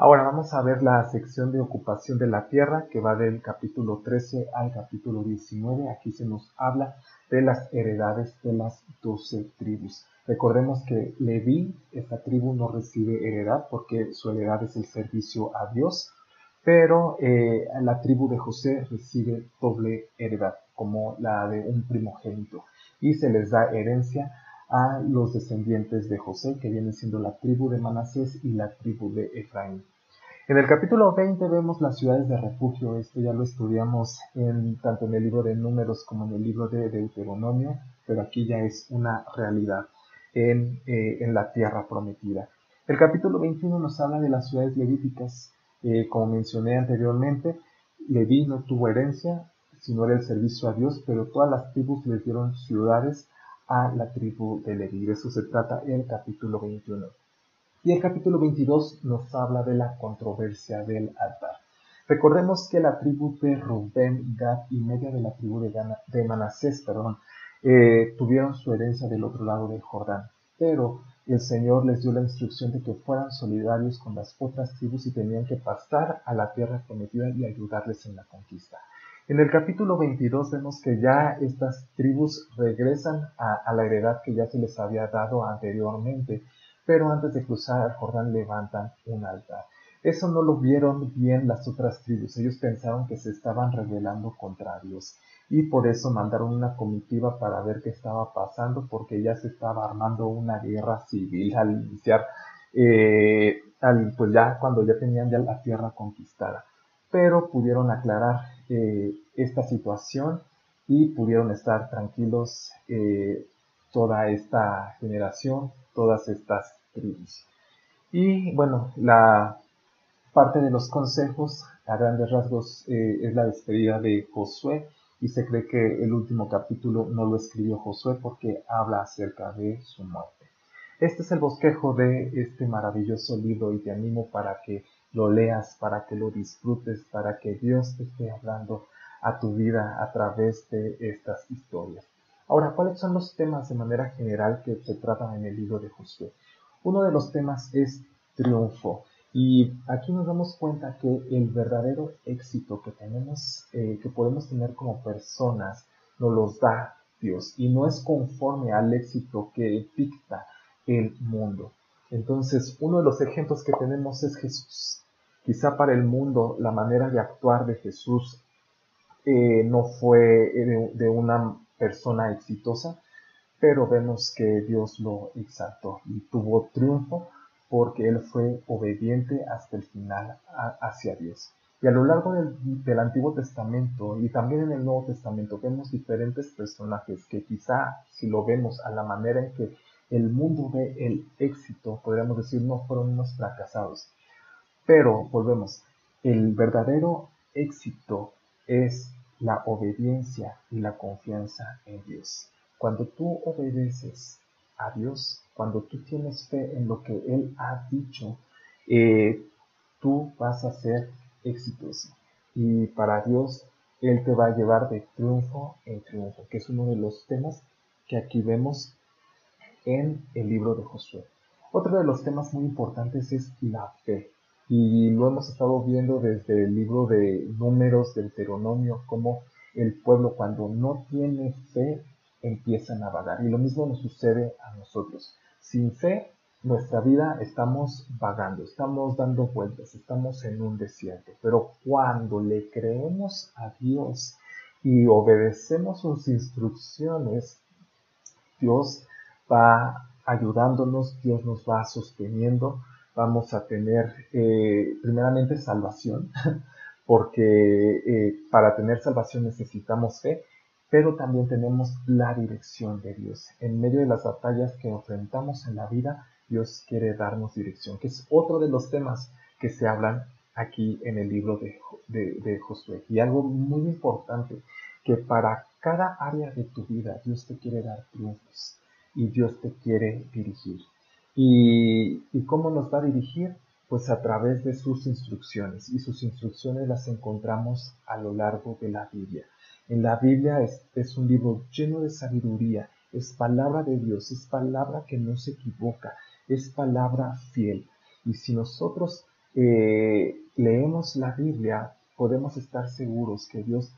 Ahora 0.00 0.22
vamos 0.22 0.54
a 0.54 0.62
ver 0.62 0.80
la 0.84 1.04
sección 1.10 1.50
de 1.50 1.58
ocupación 1.58 2.18
de 2.18 2.28
la 2.28 2.46
tierra 2.46 2.86
que 2.88 3.00
va 3.00 3.16
del 3.16 3.42
capítulo 3.42 4.00
13 4.04 4.46
al 4.54 4.70
capítulo 4.70 5.24
19. 5.24 5.90
Aquí 5.90 6.12
se 6.12 6.24
nos 6.24 6.54
habla 6.56 6.94
de 7.28 7.42
las 7.42 7.68
heredades 7.74 8.40
de 8.44 8.52
las 8.52 8.84
doce 9.02 9.50
tribus. 9.58 10.06
Recordemos 10.24 10.84
que 10.86 11.16
Leví, 11.18 11.74
esta 11.90 12.22
tribu, 12.22 12.54
no 12.54 12.68
recibe 12.68 13.26
heredad 13.26 13.66
porque 13.72 14.12
su 14.12 14.30
heredad 14.30 14.62
es 14.62 14.76
el 14.76 14.84
servicio 14.84 15.50
a 15.56 15.72
Dios, 15.72 16.12
pero 16.62 17.16
eh, 17.18 17.66
la 17.82 18.00
tribu 18.00 18.28
de 18.28 18.38
José 18.38 18.86
recibe 18.88 19.48
doble 19.60 20.10
heredad 20.16 20.54
como 20.76 21.16
la 21.18 21.48
de 21.48 21.58
un 21.68 21.82
primogénito, 21.88 22.66
y 23.00 23.14
se 23.14 23.30
les 23.30 23.50
da 23.50 23.72
herencia 23.72 24.30
a 24.68 25.00
los 25.00 25.32
descendientes 25.32 26.08
de 26.08 26.18
José, 26.18 26.58
que 26.60 26.70
viene 26.70 26.92
siendo 26.92 27.18
la 27.18 27.36
tribu 27.38 27.70
de 27.70 27.78
Manasés 27.78 28.44
y 28.44 28.52
la 28.52 28.70
tribu 28.74 29.12
de 29.12 29.30
Efraín. 29.34 29.82
En 30.48 30.56
el 30.56 30.66
capítulo 30.66 31.12
20 31.14 31.46
vemos 31.48 31.80
las 31.80 31.98
ciudades 31.98 32.28
de 32.28 32.36
refugio, 32.38 32.96
esto 32.96 33.20
ya 33.20 33.32
lo 33.32 33.42
estudiamos 33.42 34.20
en, 34.34 34.76
tanto 34.80 35.04
en 35.04 35.14
el 35.14 35.24
libro 35.24 35.42
de 35.42 35.54
Números 35.54 36.04
como 36.06 36.26
en 36.26 36.34
el 36.34 36.42
libro 36.42 36.68
de 36.68 36.88
Deuteronomio, 36.88 37.78
pero 38.06 38.22
aquí 38.22 38.46
ya 38.46 38.60
es 38.60 38.86
una 38.90 39.24
realidad 39.36 39.86
en, 40.32 40.80
eh, 40.86 41.18
en 41.20 41.34
la 41.34 41.52
tierra 41.52 41.86
prometida. 41.86 42.48
El 42.86 42.96
capítulo 42.96 43.38
21 43.38 43.78
nos 43.78 44.00
habla 44.00 44.20
de 44.20 44.30
las 44.30 44.48
ciudades 44.48 44.74
levíticas, 44.76 45.52
eh, 45.82 46.08
como 46.08 46.26
mencioné 46.26 46.78
anteriormente, 46.78 47.58
Leví 48.08 48.46
no 48.46 48.62
tuvo 48.62 48.88
herencia, 48.88 49.50
sino 49.80 50.06
era 50.06 50.14
el 50.14 50.22
servicio 50.22 50.70
a 50.70 50.72
Dios, 50.72 51.02
pero 51.06 51.26
todas 51.26 51.50
las 51.50 51.72
tribus 51.74 52.06
les 52.06 52.24
dieron 52.24 52.54
ciudades 52.54 53.28
a 53.68 53.92
la 53.94 54.12
tribu 54.12 54.62
de 54.62 54.74
Leví. 54.74 55.04
De 55.04 55.12
eso 55.12 55.30
se 55.30 55.42
trata 55.42 55.82
el 55.86 56.06
capítulo 56.06 56.60
21. 56.60 57.06
Y 57.84 57.92
el 57.92 58.00
capítulo 58.00 58.38
22 58.40 59.04
nos 59.04 59.34
habla 59.34 59.62
de 59.62 59.74
la 59.74 59.96
controversia 59.98 60.82
del 60.82 61.14
altar. 61.18 61.56
Recordemos 62.08 62.68
que 62.70 62.80
la 62.80 62.98
tribu 62.98 63.38
de 63.40 63.56
Rubén, 63.56 64.34
Gad 64.36 64.60
y 64.70 64.80
media 64.80 65.10
de 65.10 65.20
la 65.20 65.34
tribu 65.34 65.60
de, 65.60 66.24
Manasés 66.24 66.82
perdón, 66.82 67.18
eh, 67.62 68.14
tuvieron 68.16 68.54
su 68.54 68.72
herencia 68.72 69.08
del 69.08 69.24
otro 69.24 69.44
lado 69.44 69.68
del 69.68 69.82
Jordán. 69.82 70.22
Pero 70.58 71.02
el 71.26 71.40
Señor 71.40 71.84
les 71.84 72.02
dio 72.02 72.12
la 72.12 72.22
instrucción 72.22 72.72
de 72.72 72.82
que 72.82 72.94
fueran 72.94 73.30
solidarios 73.30 73.98
con 73.98 74.14
las 74.14 74.34
otras 74.38 74.74
tribus 74.78 75.06
y 75.06 75.12
tenían 75.12 75.44
que 75.44 75.56
pasar 75.56 76.22
a 76.24 76.32
la 76.32 76.54
tierra 76.54 76.82
prometida 76.86 77.28
y 77.28 77.44
ayudarles 77.44 78.06
en 78.06 78.16
la 78.16 78.24
conquista. 78.24 78.78
En 79.28 79.40
el 79.40 79.50
capítulo 79.50 79.98
22 79.98 80.52
vemos 80.52 80.80
que 80.80 80.98
ya 81.00 81.36
estas 81.42 81.86
tribus 81.96 82.48
regresan 82.56 83.28
a, 83.36 83.74
la 83.74 83.84
heredad 83.84 84.22
que 84.24 84.32
ya 84.32 84.46
se 84.46 84.58
les 84.58 84.78
había 84.78 85.06
dado 85.08 85.44
anteriormente, 85.44 86.44
pero 86.86 87.12
antes 87.12 87.34
de 87.34 87.44
cruzar 87.44 87.90
el 87.90 87.96
Jordán 87.96 88.32
levantan 88.32 88.90
un 89.04 89.26
altar. 89.26 89.66
Eso 90.02 90.28
no 90.28 90.40
lo 90.40 90.56
vieron 90.56 91.12
bien 91.14 91.46
las 91.46 91.68
otras 91.68 92.02
tribus, 92.04 92.38
ellos 92.38 92.56
pensaron 92.56 93.06
que 93.06 93.18
se 93.18 93.28
estaban 93.28 93.70
rebelando 93.70 94.34
contra 94.34 94.80
Dios 94.80 95.18
y 95.50 95.64
por 95.64 95.86
eso 95.86 96.10
mandaron 96.10 96.54
una 96.54 96.74
comitiva 96.74 97.38
para 97.38 97.60
ver 97.60 97.82
qué 97.82 97.90
estaba 97.90 98.32
pasando 98.32 98.86
porque 98.88 99.20
ya 99.20 99.36
se 99.36 99.48
estaba 99.48 99.84
armando 99.84 100.26
una 100.28 100.60
guerra 100.60 101.00
civil 101.00 101.54
al 101.54 101.72
iniciar, 101.72 102.24
eh, 102.72 103.60
pues 104.16 104.32
ya 104.32 104.58
cuando 104.58 104.86
ya 104.86 104.98
tenían 104.98 105.28
ya 105.28 105.38
la 105.38 105.60
tierra 105.60 105.90
conquistada 105.90 106.64
pero 107.10 107.50
pudieron 107.50 107.90
aclarar 107.90 108.40
eh, 108.68 109.14
esta 109.36 109.62
situación 109.62 110.40
y 110.86 111.06
pudieron 111.06 111.50
estar 111.50 111.90
tranquilos 111.90 112.72
eh, 112.88 113.46
toda 113.92 114.30
esta 114.30 114.96
generación, 115.00 115.72
todas 115.94 116.28
estas 116.28 116.74
tribus. 116.94 117.44
Y 118.12 118.54
bueno, 118.54 118.92
la 118.96 119.58
parte 120.32 120.60
de 120.60 120.70
los 120.70 120.88
consejos 120.88 121.64
a 121.86 121.96
grandes 121.96 122.30
rasgos 122.30 122.84
eh, 122.88 123.20
es 123.22 123.34
la 123.34 123.46
despedida 123.46 124.00
de 124.00 124.26
Josué 124.32 124.88
y 125.20 125.28
se 125.28 125.44
cree 125.46 125.66
que 125.66 126.02
el 126.02 126.12
último 126.12 126.48
capítulo 126.48 127.08
no 127.10 127.24
lo 127.26 127.36
escribió 127.36 127.78
Josué 127.78 128.18
porque 128.20 128.62
habla 128.68 129.02
acerca 129.02 129.52
de 129.52 129.80
su 129.82 130.04
muerte. 130.04 130.46
Este 131.00 131.22
es 131.22 131.32
el 131.32 131.38
bosquejo 131.38 131.94
de 131.94 132.30
este 132.34 132.66
maravilloso 132.66 133.36
libro 133.36 133.72
y 133.72 133.78
te 133.78 133.90
animo 133.90 134.28
para 134.28 134.60
que 134.64 134.84
lo 135.12 135.30
leas, 135.30 135.76
para 135.80 136.06
que 136.06 136.14
lo 136.14 136.30
disfrutes, 136.30 137.04
para 137.10 137.38
que 137.38 137.54
Dios 137.54 137.96
te 137.96 138.04
esté 138.04 138.30
hablando 138.30 138.86
a 139.22 139.38
tu 139.38 139.54
vida 139.54 140.02
a 140.02 140.12
través 140.12 140.68
de 140.70 140.96
estas 141.00 141.50
historias. 141.50 142.04
Ahora, 142.46 142.70
¿cuáles 142.70 142.98
son 142.98 143.14
los 143.14 143.34
temas 143.36 143.68
de 143.68 143.74
manera 143.74 144.10
general 144.10 144.62
que 144.64 144.76
se 144.76 144.94
tratan 144.94 145.36
en 145.36 145.46
el 145.46 145.56
libro 145.56 145.78
de 145.78 145.88
Josué? 145.88 146.32
Uno 146.82 147.02
de 147.02 147.12
los 147.12 147.32
temas 147.32 147.74
es 147.74 148.02
triunfo. 148.34 149.04
Y 149.32 149.74
aquí 149.86 150.12
nos 150.12 150.26
damos 150.26 150.56
cuenta 150.56 150.96
que 150.98 151.08
el 151.30 151.48
verdadero 151.48 152.12
éxito 152.24 152.80
que 152.80 152.92
tenemos, 152.92 153.66
eh, 153.72 153.98
que 154.02 154.08
podemos 154.08 154.48
tener 154.48 154.74
como 154.74 155.02
personas, 155.02 155.86
nos 156.18 156.32
los 156.32 156.60
da 156.60 156.96
Dios 157.20 157.54
y 157.56 157.68
no 157.68 157.86
es 157.86 158.00
conforme 158.00 158.72
al 158.72 158.94
éxito 158.94 159.50
que 159.54 159.86
dicta 159.96 160.46
el 160.86 161.14
mundo. 161.20 161.72
Entonces, 162.10 162.76
uno 162.80 162.98
de 162.98 163.04
los 163.04 163.20
ejemplos 163.20 163.62
que 163.62 163.72
tenemos 163.72 164.22
es 164.22 164.36
Jesús. 164.36 165.02
Quizá 165.44 165.76
para 165.76 165.92
el 165.92 166.04
mundo 166.04 166.56
la 166.58 166.72
manera 166.72 167.08
de 167.10 167.20
actuar 167.20 167.66
de 167.66 167.76
Jesús 167.76 168.42
eh, 169.24 169.64
no 169.64 169.84
fue 169.84 170.46
eh, 170.46 170.90
de, 170.94 171.08
una 171.08 171.56
persona 171.78 172.32
exitosa, 172.32 173.00
pero 173.60 173.86
vemos 173.86 174.32
que 174.34 174.62
Dios 174.62 175.00
lo 175.00 175.32
exaltó 175.34 176.00
y 176.06 176.20
tuvo 176.30 176.68
triunfo 176.72 177.28
porque 177.68 178.08
él 178.08 178.20
fue 178.20 178.62
obediente 178.66 179.44
hasta 179.44 179.76
el 179.76 179.82
final 179.82 180.38
hacia 180.80 181.16
Dios. 181.16 181.52
Y 181.82 181.86
a 181.86 181.90
lo 181.90 182.04
largo 182.04 182.32
del, 182.32 182.84
del, 182.84 182.98
Antiguo 182.98 183.34
Testamento 183.34 184.18
y 184.18 184.30
también 184.30 184.62
en 184.62 184.72
el 184.72 184.84
Nuevo 184.84 185.04
Testamento 185.06 185.58
vemos 185.62 185.90
diferentes 185.90 186.48
personajes 186.48 187.24
que 187.26 187.44
quizá 187.44 187.98
si 188.10 188.28
lo 188.28 188.44
vemos 188.44 188.80
a 188.80 188.90
la 188.90 189.02
manera 189.02 189.44
en 189.44 189.52
que 189.54 189.76
el 190.10 190.30
mundo 190.30 190.70
ve 190.72 190.94
el 190.98 191.26
éxito, 191.38 192.00
podríamos 192.02 192.36
decir, 192.36 192.60
no 192.62 192.86
fueron 192.86 193.10
unos 193.10 193.36
fracasados. 193.36 194.08
Pero, 194.86 195.24
volvemos, 195.24 195.82
el 196.22 196.54
verdadero 196.54 197.28
éxito 197.54 198.32
es 198.66 199.12
la 199.40 199.62
obediencia 199.66 200.56
y 200.70 200.80
la 200.80 200.96
confianza 200.96 201.80
en 201.86 202.02
Dios. 202.06 202.50
Cuando 202.78 203.06
tú 203.06 203.40
obedeces 203.44 204.40
a 204.78 204.92
Dios, 204.92 205.42
cuando 205.54 205.82
tú 205.82 206.02
tienes 206.04 206.48
fe 206.48 206.76
en 206.76 206.88
lo 206.88 207.02
que 207.02 207.12
Él 207.12 207.54
ha 207.58 207.86
dicho, 207.90 208.38
eh, 208.86 209.42
tú 210.00 210.32
vas 210.38 210.64
a 210.64 210.72
ser 210.72 211.10
exitoso. 211.44 212.08
Y 212.54 212.86
para 212.88 213.22
Dios, 213.22 213.66
Él 214.00 214.24
te 214.24 214.32
va 214.32 214.46
a 214.46 214.56
llevar 214.56 214.88
de 214.88 215.06
triunfo 215.16 215.76
en 215.84 216.02
triunfo, 216.02 216.46
que 216.48 216.58
es 216.58 216.68
uno 216.68 216.86
de 216.86 216.96
los 216.96 217.26
temas 217.26 217.62
que 218.06 218.16
aquí 218.16 218.40
vemos 218.40 218.96
en 219.88 220.22
el 220.34 220.48
libro 220.48 220.74
de 220.74 220.84
Josué. 220.84 221.24
Otro 221.72 221.96
de 221.96 222.04
los 222.04 222.22
temas 222.22 222.52
muy 222.52 222.66
importantes 222.66 223.32
es 223.32 223.52
la 223.62 223.90
fe. 224.04 224.30
Y 224.68 225.10
lo 225.10 225.28
hemos 225.28 225.48
estado 225.48 225.82
viendo 225.82 226.20
desde 226.20 226.64
el 226.64 226.74
libro 226.74 227.06
de 227.06 227.48
números 227.56 228.14
del 228.14 228.26
Deuteronomio, 228.26 229.02
como 229.06 229.40
el 229.74 229.98
pueblo 230.00 230.34
cuando 230.34 230.68
no 230.68 231.06
tiene 231.10 231.54
fe 231.72 232.04
empieza 232.42 232.94
a 232.94 233.10
vagar. 233.10 233.42
Y 233.42 233.48
lo 233.48 233.56
mismo 233.56 233.86
nos 233.86 234.02
sucede 234.02 234.54
a 234.62 234.76
nosotros. 234.76 235.34
Sin 235.60 235.92
fe 235.92 236.32
nuestra 236.62 237.00
vida 237.00 237.38
estamos 237.40 238.06
vagando, 238.18 238.64
estamos 238.64 239.16
dando 239.16 239.46
vueltas, 239.46 239.94
estamos 239.94 240.44
en 240.44 240.60
un 240.60 240.76
desierto, 240.76 241.32
pero 241.40 241.70
cuando 241.84 242.40
le 242.40 242.68
creemos 242.70 243.52
a 243.54 243.72
Dios 243.78 244.36
y 244.82 245.06
obedecemos 245.06 246.00
sus 246.00 246.26
instrucciones, 246.26 247.60
Dios 248.60 249.07
va 249.50 250.08
ayudándonos, 250.28 251.20
Dios 251.22 251.44
nos 251.44 251.64
va 251.64 251.84
sosteniendo, 251.84 252.82
vamos 253.14 253.54
a 253.54 253.66
tener 253.66 254.14
eh, 254.32 254.94
primeramente 255.02 255.56
salvación, 255.56 256.30
porque 257.06 258.02
eh, 258.06 258.36
para 258.50 258.76
tener 258.76 259.00
salvación 259.00 259.44
necesitamos 259.44 260.20
fe, 260.20 260.44
pero 260.90 261.16
también 261.16 261.48
tenemos 261.48 261.96
la 262.06 262.34
dirección 262.34 263.00
de 263.00 263.14
Dios. 263.14 263.48
En 263.60 263.80
medio 263.80 264.00
de 264.00 264.06
las 264.06 264.24
batallas 264.24 264.76
que 264.76 264.88
enfrentamos 264.88 265.66
en 265.66 265.76
la 265.76 265.86
vida, 265.86 266.26
Dios 266.48 266.84
quiere 266.86 267.14
darnos 267.14 267.54
dirección, 267.54 267.98
que 267.98 268.08
es 268.08 268.26
otro 268.30 268.58
de 268.58 268.68
los 268.68 268.90
temas 268.90 269.32
que 269.58 269.70
se 269.70 269.88
hablan 269.88 270.24
aquí 270.54 271.00
en 271.04 271.18
el 271.18 271.28
libro 271.28 271.58
de, 271.58 272.40
de 272.42 272.58
Josué. 272.58 273.04
Y 273.08 273.20
algo 273.20 273.42
muy 273.42 273.88
importante, 273.88 274.60
que 275.04 275.16
para 275.16 275.64
cada 275.80 276.16
área 276.20 276.50
de 276.50 276.64
tu 276.64 276.84
vida 276.86 277.20
Dios 277.24 277.46
te 277.46 277.58
quiere 277.58 277.82
dar 277.82 278.04
triunfos 278.12 278.78
y 279.18 279.30
Dios 279.30 279.60
te 279.60 279.72
quiere 279.82 280.24
dirigir. 280.32 280.80
¿Y, 281.34 282.44
cómo 282.46 282.70
nos 282.70 282.92
va 282.92 282.98
a 282.98 283.06
dirigir? 283.06 283.56
Pues 283.88 284.10
a 284.10 284.22
través 284.22 284.62
de 284.64 284.74
sus 284.74 285.06
instrucciones. 285.06 285.88
Y 285.88 285.98
sus 285.98 286.22
instrucciones 286.22 286.86
las 286.86 287.08
encontramos 287.08 287.96
a 288.06 288.16
lo 288.16 288.32
largo 288.32 288.78
de 288.80 288.90
la 288.90 289.08
Biblia. 289.12 289.44
En 289.88 290.02
la 290.02 290.16
Biblia 290.16 290.60
es, 290.94 291.18
un 291.18 291.26
libro 291.26 291.64
lleno 291.72 291.98
de 291.98 292.10
sabiduría, 292.10 292.90
es 293.12 293.32
palabra 293.32 293.82
de 293.82 293.96
Dios, 293.98 294.30
es 294.30 294.46
palabra 294.46 295.02
que 295.08 295.18
no 295.18 295.36
se 295.36 295.52
equivoca, 295.52 296.14
es 296.46 296.70
palabra 296.70 297.34
fiel. 297.52 297.88
Y 298.24 298.34
si 298.34 298.54
nosotros 298.54 299.24
eh, 299.54 300.36
leemos 300.54 301.16
la 301.16 301.32
Biblia, 301.32 301.92
podemos 302.16 302.56
estar 302.56 302.88
seguros 302.88 303.48
que 303.48 303.64
Dios 303.64 303.92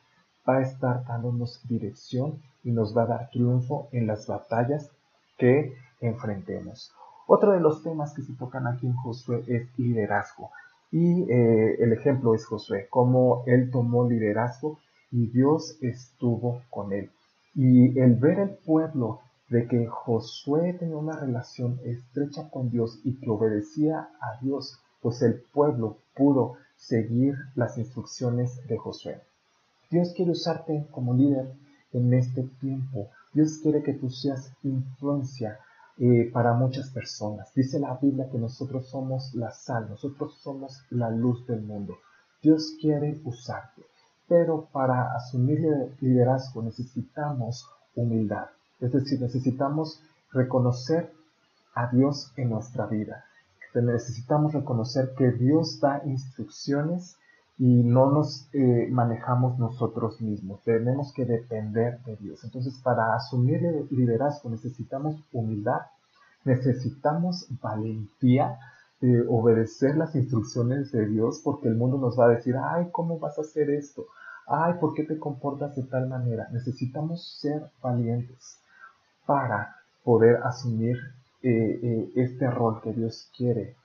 va 0.49 0.59
a 0.59 0.63
estar 0.63 1.05
dándonos 1.05 1.61
dirección 1.69 2.41
y 2.65 2.71
nos 2.71 2.97
va 2.97 3.03
a 3.03 3.07
dar 3.07 3.31
triunfo 3.31 3.89
en 3.93 4.07
las 4.07 4.27
batallas 4.27 4.91
que 5.41 5.75
enfrentemos. 6.01 6.93
Otro 7.27 7.53
de 7.53 7.61
los 7.61 7.83
temas 7.83 8.13
que 8.15 8.23
se 8.23 8.35
tocan 8.35 8.67
aquí 8.67 8.87
en 8.87 8.95
Josué 8.95 9.43
es 9.49 9.67
liderazgo. 9.79 10.51
Y 10.93 11.23
eh, 11.31 11.77
el 11.81 11.93
ejemplo 11.93 12.35
es 12.35 12.45
Josué, 12.45 12.87
cómo 12.91 13.43
él 13.47 13.71
tomó 13.71 14.09
liderazgo 14.09 14.79
y 15.11 15.29
Dios 15.29 15.79
estuvo 15.81 16.63
con 16.71 16.93
él. 16.93 17.11
Y 17.55 17.99
el 17.99 18.17
ver 18.17 18.39
el 18.41 18.51
pueblo 18.51 19.21
de 19.49 19.67
que 19.67 19.87
Josué 19.87 20.75
tenía 20.75 20.97
una 20.97 21.19
relación 21.19 21.81
estrecha 21.85 22.51
con 22.51 22.71
Dios 22.71 23.01
y 23.05 23.15
que 23.15 23.31
obedecía 23.31 24.09
a 24.21 24.41
Dios, 24.41 24.79
pues 25.01 25.23
el 25.23 25.41
pueblo 25.53 25.99
pudo 26.15 26.55
seguir 26.77 27.35
las 27.55 27.79
instrucciones 27.79 28.67
de 28.69 28.77
Josué. 28.77 29.21
Dios 29.91 30.13
quiere 30.15 30.33
usarte 30.33 30.87
como 30.91 31.15
líder 31.15 31.53
en 31.93 32.15
este 32.15 32.45
tiempo. 32.61 33.09
Dios 33.33 33.59
quiere 33.63 33.83
que 33.83 33.95
tú 33.95 34.11
seas 34.11 34.53
influencia 34.63 35.59
eh, 35.99 36.31
para 36.33 36.55
muchas 36.55 36.91
personas. 36.91 37.53
Dice 37.55 37.79
la 37.79 37.97
Biblia 37.97 38.29
que 38.31 38.39
nosotros 38.39 38.89
somos 38.89 39.35
la 39.35 39.53
sal, 39.53 39.89
nosotros 39.89 40.39
somos 40.43 40.85
la 40.91 41.11
luz 41.11 41.47
del 41.47 41.63
mundo. 41.63 41.99
Dios 42.43 42.75
quiere 42.81 43.21
usarte, 43.25 43.83
pero 44.27 44.69
para 44.73 45.15
asumir 45.15 45.61
liderazgo 46.01 46.63
necesitamos 46.63 47.69
humildad, 47.95 48.47
es 48.81 48.93
decir, 48.93 49.21
necesitamos 49.21 50.03
reconocer 50.33 51.13
a 51.75 51.89
Dios 51.89 52.33
en 52.37 52.51
nuestra 52.51 52.87
vida. 52.87 53.25
Necesitamos 53.75 54.53
reconocer 54.53 55.15
que 55.17 55.31
Dios 55.31 55.79
da 55.81 56.03
instrucciones 56.05 57.17
y 57.61 57.83
no 57.85 58.11
nos 58.11 58.49
eh, 58.55 58.89
manejamos 58.91 59.59
nosotros 59.59 60.19
mismos. 60.23 60.63
Tenemos 60.65 61.13
que 61.13 61.27
depender 61.27 62.01
de 62.05 62.17
Dios. 62.17 62.43
Entonces, 62.43 62.81
para 62.83 63.15
asumir 63.15 63.61
liderazgo 63.91 64.49
necesitamos 64.49 65.17
humildad, 65.31 65.83
necesitamos 66.47 67.47
valentía 67.61 68.59
de 69.03 69.27
obedecer 69.29 69.95
las 69.99 70.17
instrucciones 70.17 70.91
de 70.91 71.07
Dios, 71.07 71.43
porque 71.45 71.69
el 71.69 71.77
mundo 71.77 71.99
nos 71.99 72.19
va 72.19 72.25
a 72.25 72.29
decir, 72.29 72.57
ay, 72.57 72.89
¿cómo 72.93 73.19
vas 73.19 73.37
a 73.37 73.43
hacer 73.43 73.69
esto? 73.69 74.07
Ay, 74.47 74.75
¿por 74.81 74.95
qué 74.95 75.05
te 75.05 75.19
comportas 75.19 75.77
de 75.77 75.83
tal 75.83 76.09
manera? 76.09 76.49
Necesitamos 76.53 77.39
ser 77.41 77.71
valientes 77.83 78.59
para 79.27 79.77
poder 80.03 80.37
asumir 80.45 80.97
eh, 81.43 81.79
eh, 81.83 82.11
este 82.17 82.51
rol 82.51 82.81
que 82.81 82.95
Dios 82.95 83.31
quiere 83.37 83.77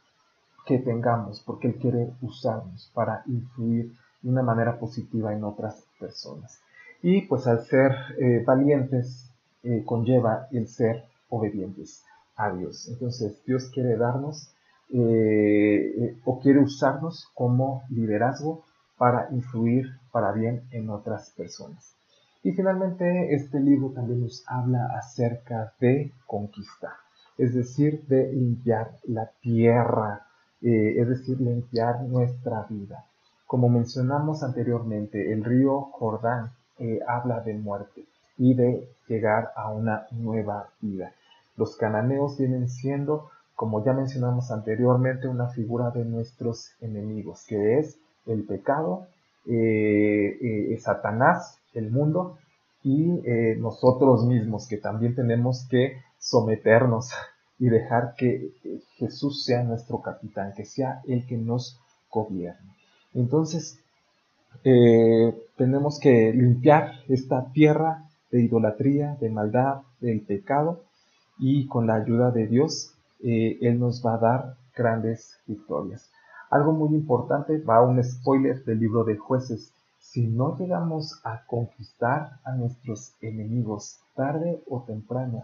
que 0.65 0.79
tengamos, 0.79 1.41
porque 1.45 1.67
Él 1.67 1.75
quiere 1.75 2.09
usarnos 2.21 2.91
para 2.93 3.23
influir 3.27 3.93
de 4.21 4.29
una 4.29 4.41
manera 4.41 4.79
positiva 4.79 5.33
en 5.33 5.43
otras 5.43 5.85
personas. 5.99 6.59
Y 7.01 7.21
pues 7.21 7.45
al 7.47 7.63
ser 7.65 7.91
eh, 8.19 8.43
valientes 8.45 9.29
eh, 9.63 9.83
conlleva 9.85 10.47
el 10.51 10.67
ser 10.67 11.05
obedientes 11.29 12.03
a 12.35 12.51
Dios. 12.51 12.87
Entonces 12.89 13.43
Dios 13.45 13.69
quiere 13.73 13.95
darnos 13.95 14.51
eh, 14.89 16.17
o 16.25 16.39
quiere 16.39 16.59
usarnos 16.59 17.29
como 17.33 17.83
liderazgo 17.89 18.63
para 18.97 19.29
influir 19.31 19.87
para 20.11 20.31
bien 20.31 20.63
en 20.71 20.89
otras 20.89 21.31
personas. 21.31 21.95
Y 22.43 22.51
finalmente 22.51 23.33
este 23.33 23.59
libro 23.59 23.89
también 23.89 24.21
nos 24.21 24.43
habla 24.47 24.87
acerca 24.97 25.73
de 25.79 26.11
conquistar, 26.27 26.93
es 27.39 27.55
decir, 27.55 28.05
de 28.07 28.31
limpiar 28.31 28.99
la 29.03 29.31
tierra 29.41 30.27
eh, 30.67 30.99
es 30.99 31.07
decir, 31.07 31.39
limpiar 31.39 32.01
nuestra 32.01 32.65
vida. 32.67 33.05
Como 33.45 33.69
mencionamos 33.69 34.41
anteriormente, 34.41 35.31
el 35.31 35.43
río 35.43 35.81
Jordán 35.91 36.53
eh, 36.79 37.01
habla 37.07 37.41
de 37.41 37.53
muerte 37.53 38.05
y 38.39 38.55
de 38.55 38.89
llegar 39.07 39.51
a 39.55 39.71
una 39.71 40.07
nueva 40.09 40.69
vida. 40.81 41.13
Los 41.55 41.75
cananeos 41.75 42.39
vienen 42.39 42.67
siendo, 42.67 43.29
como 43.55 43.85
ya 43.85 43.93
mencionamos 43.93 44.49
anteriormente, 44.49 45.27
una 45.27 45.49
figura 45.49 45.91
de 45.91 46.03
nuestros 46.03 46.71
enemigos, 46.81 47.45
que 47.47 47.77
es 47.77 47.99
el 48.25 48.43
pecado, 48.43 49.05
eh, 49.45 50.75
Satanás, 50.81 51.59
el 51.75 51.91
mundo 51.91 52.39
y 52.83 53.21
nosotros 53.59 54.25
mismos, 54.25 54.67
que 54.67 54.77
también 54.77 55.13
tenemos 55.13 55.67
que 55.69 56.01
someternos 56.17 57.11
y 57.59 57.69
dejar 57.69 58.15
que 58.15 58.51
Jesús 58.97 59.45
sea 59.45 59.63
nuestro 59.63 60.01
capitán, 60.01 60.53
que 60.55 60.65
sea 60.65 61.01
el 61.07 61.25
que 61.25 61.37
nos 61.37 61.79
gobierne. 62.11 62.75
Entonces, 63.13 63.79
eh, 64.63 65.33
tenemos 65.57 65.99
que 65.99 66.33
limpiar 66.33 66.93
esta 67.07 67.51
tierra 67.51 68.03
de 68.31 68.41
idolatría, 68.41 69.17
de 69.19 69.29
maldad, 69.29 69.81
del 70.01 70.21
pecado, 70.21 70.83
y 71.37 71.67
con 71.67 71.87
la 71.87 71.95
ayuda 71.95 72.31
de 72.31 72.47
Dios, 72.47 72.93
eh, 73.23 73.57
Él 73.61 73.79
nos 73.79 74.05
va 74.05 74.15
a 74.15 74.19
dar 74.19 74.55
grandes 74.75 75.37
victorias. 75.47 76.09
Algo 76.49 76.73
muy 76.73 76.89
importante, 76.95 77.57
va 77.59 77.81
un 77.81 78.03
spoiler 78.03 78.63
del 78.65 78.79
libro 78.79 79.03
de 79.03 79.17
jueces. 79.17 79.73
Si 79.99 80.27
no 80.27 80.57
llegamos 80.57 81.19
a 81.23 81.45
conquistar 81.45 82.39
a 82.43 82.53
nuestros 82.53 83.13
enemigos 83.21 83.99
tarde 84.15 84.61
o 84.69 84.83
temprano, 84.83 85.43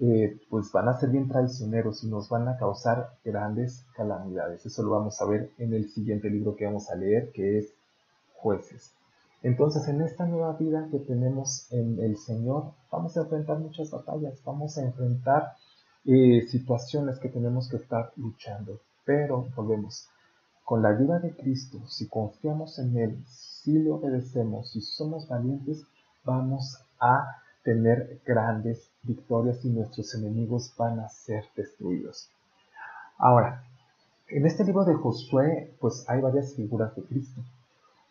eh, 0.00 0.40
pues 0.48 0.70
van 0.70 0.88
a 0.88 0.98
ser 0.98 1.10
bien 1.10 1.28
traicioneros 1.28 2.04
y 2.04 2.08
nos 2.08 2.28
van 2.28 2.46
a 2.46 2.56
causar 2.56 3.16
grandes 3.24 3.84
calamidades. 3.96 4.64
Eso 4.64 4.82
lo 4.82 4.90
vamos 4.90 5.20
a 5.20 5.26
ver 5.26 5.50
en 5.58 5.74
el 5.74 5.90
siguiente 5.90 6.30
libro 6.30 6.54
que 6.54 6.66
vamos 6.66 6.88
a 6.90 6.94
leer, 6.94 7.32
que 7.32 7.58
es 7.58 7.74
Jueces. 8.34 8.94
Entonces, 9.42 9.86
en 9.88 10.00
esta 10.02 10.26
nueva 10.26 10.52
vida 10.54 10.88
que 10.90 10.98
tenemos 10.98 11.66
en 11.72 11.98
el 12.00 12.16
Señor, 12.16 12.72
vamos 12.90 13.16
a 13.16 13.22
enfrentar 13.22 13.58
muchas 13.58 13.90
batallas, 13.90 14.40
vamos 14.44 14.78
a 14.78 14.82
enfrentar 14.82 15.52
eh, 16.04 16.46
situaciones 16.48 17.18
que 17.18 17.28
tenemos 17.28 17.68
que 17.68 17.76
estar 17.76 18.12
luchando. 18.16 18.80
Pero, 19.04 19.46
volvemos, 19.56 20.08
con 20.64 20.82
la 20.82 20.90
ayuda 20.90 21.18
de 21.18 21.34
Cristo, 21.34 21.78
si 21.88 22.08
confiamos 22.08 22.78
en 22.78 22.96
Él, 22.98 23.24
si 23.26 23.72
le 23.72 23.90
obedecemos, 23.90 24.70
si 24.70 24.80
somos 24.80 25.28
valientes, 25.28 25.84
vamos 26.24 26.78
a 27.00 27.42
tener 27.62 28.20
grandes 28.24 28.87
victorias 29.02 29.64
y 29.64 29.70
nuestros 29.70 30.14
enemigos 30.14 30.72
van 30.76 31.00
a 31.00 31.08
ser 31.08 31.44
destruidos. 31.56 32.28
Ahora, 33.18 33.64
en 34.28 34.46
este 34.46 34.64
libro 34.64 34.84
de 34.84 34.94
Josué, 34.94 35.72
pues 35.80 36.04
hay 36.08 36.20
varias 36.20 36.54
figuras 36.54 36.94
de 36.94 37.02
Cristo. 37.02 37.40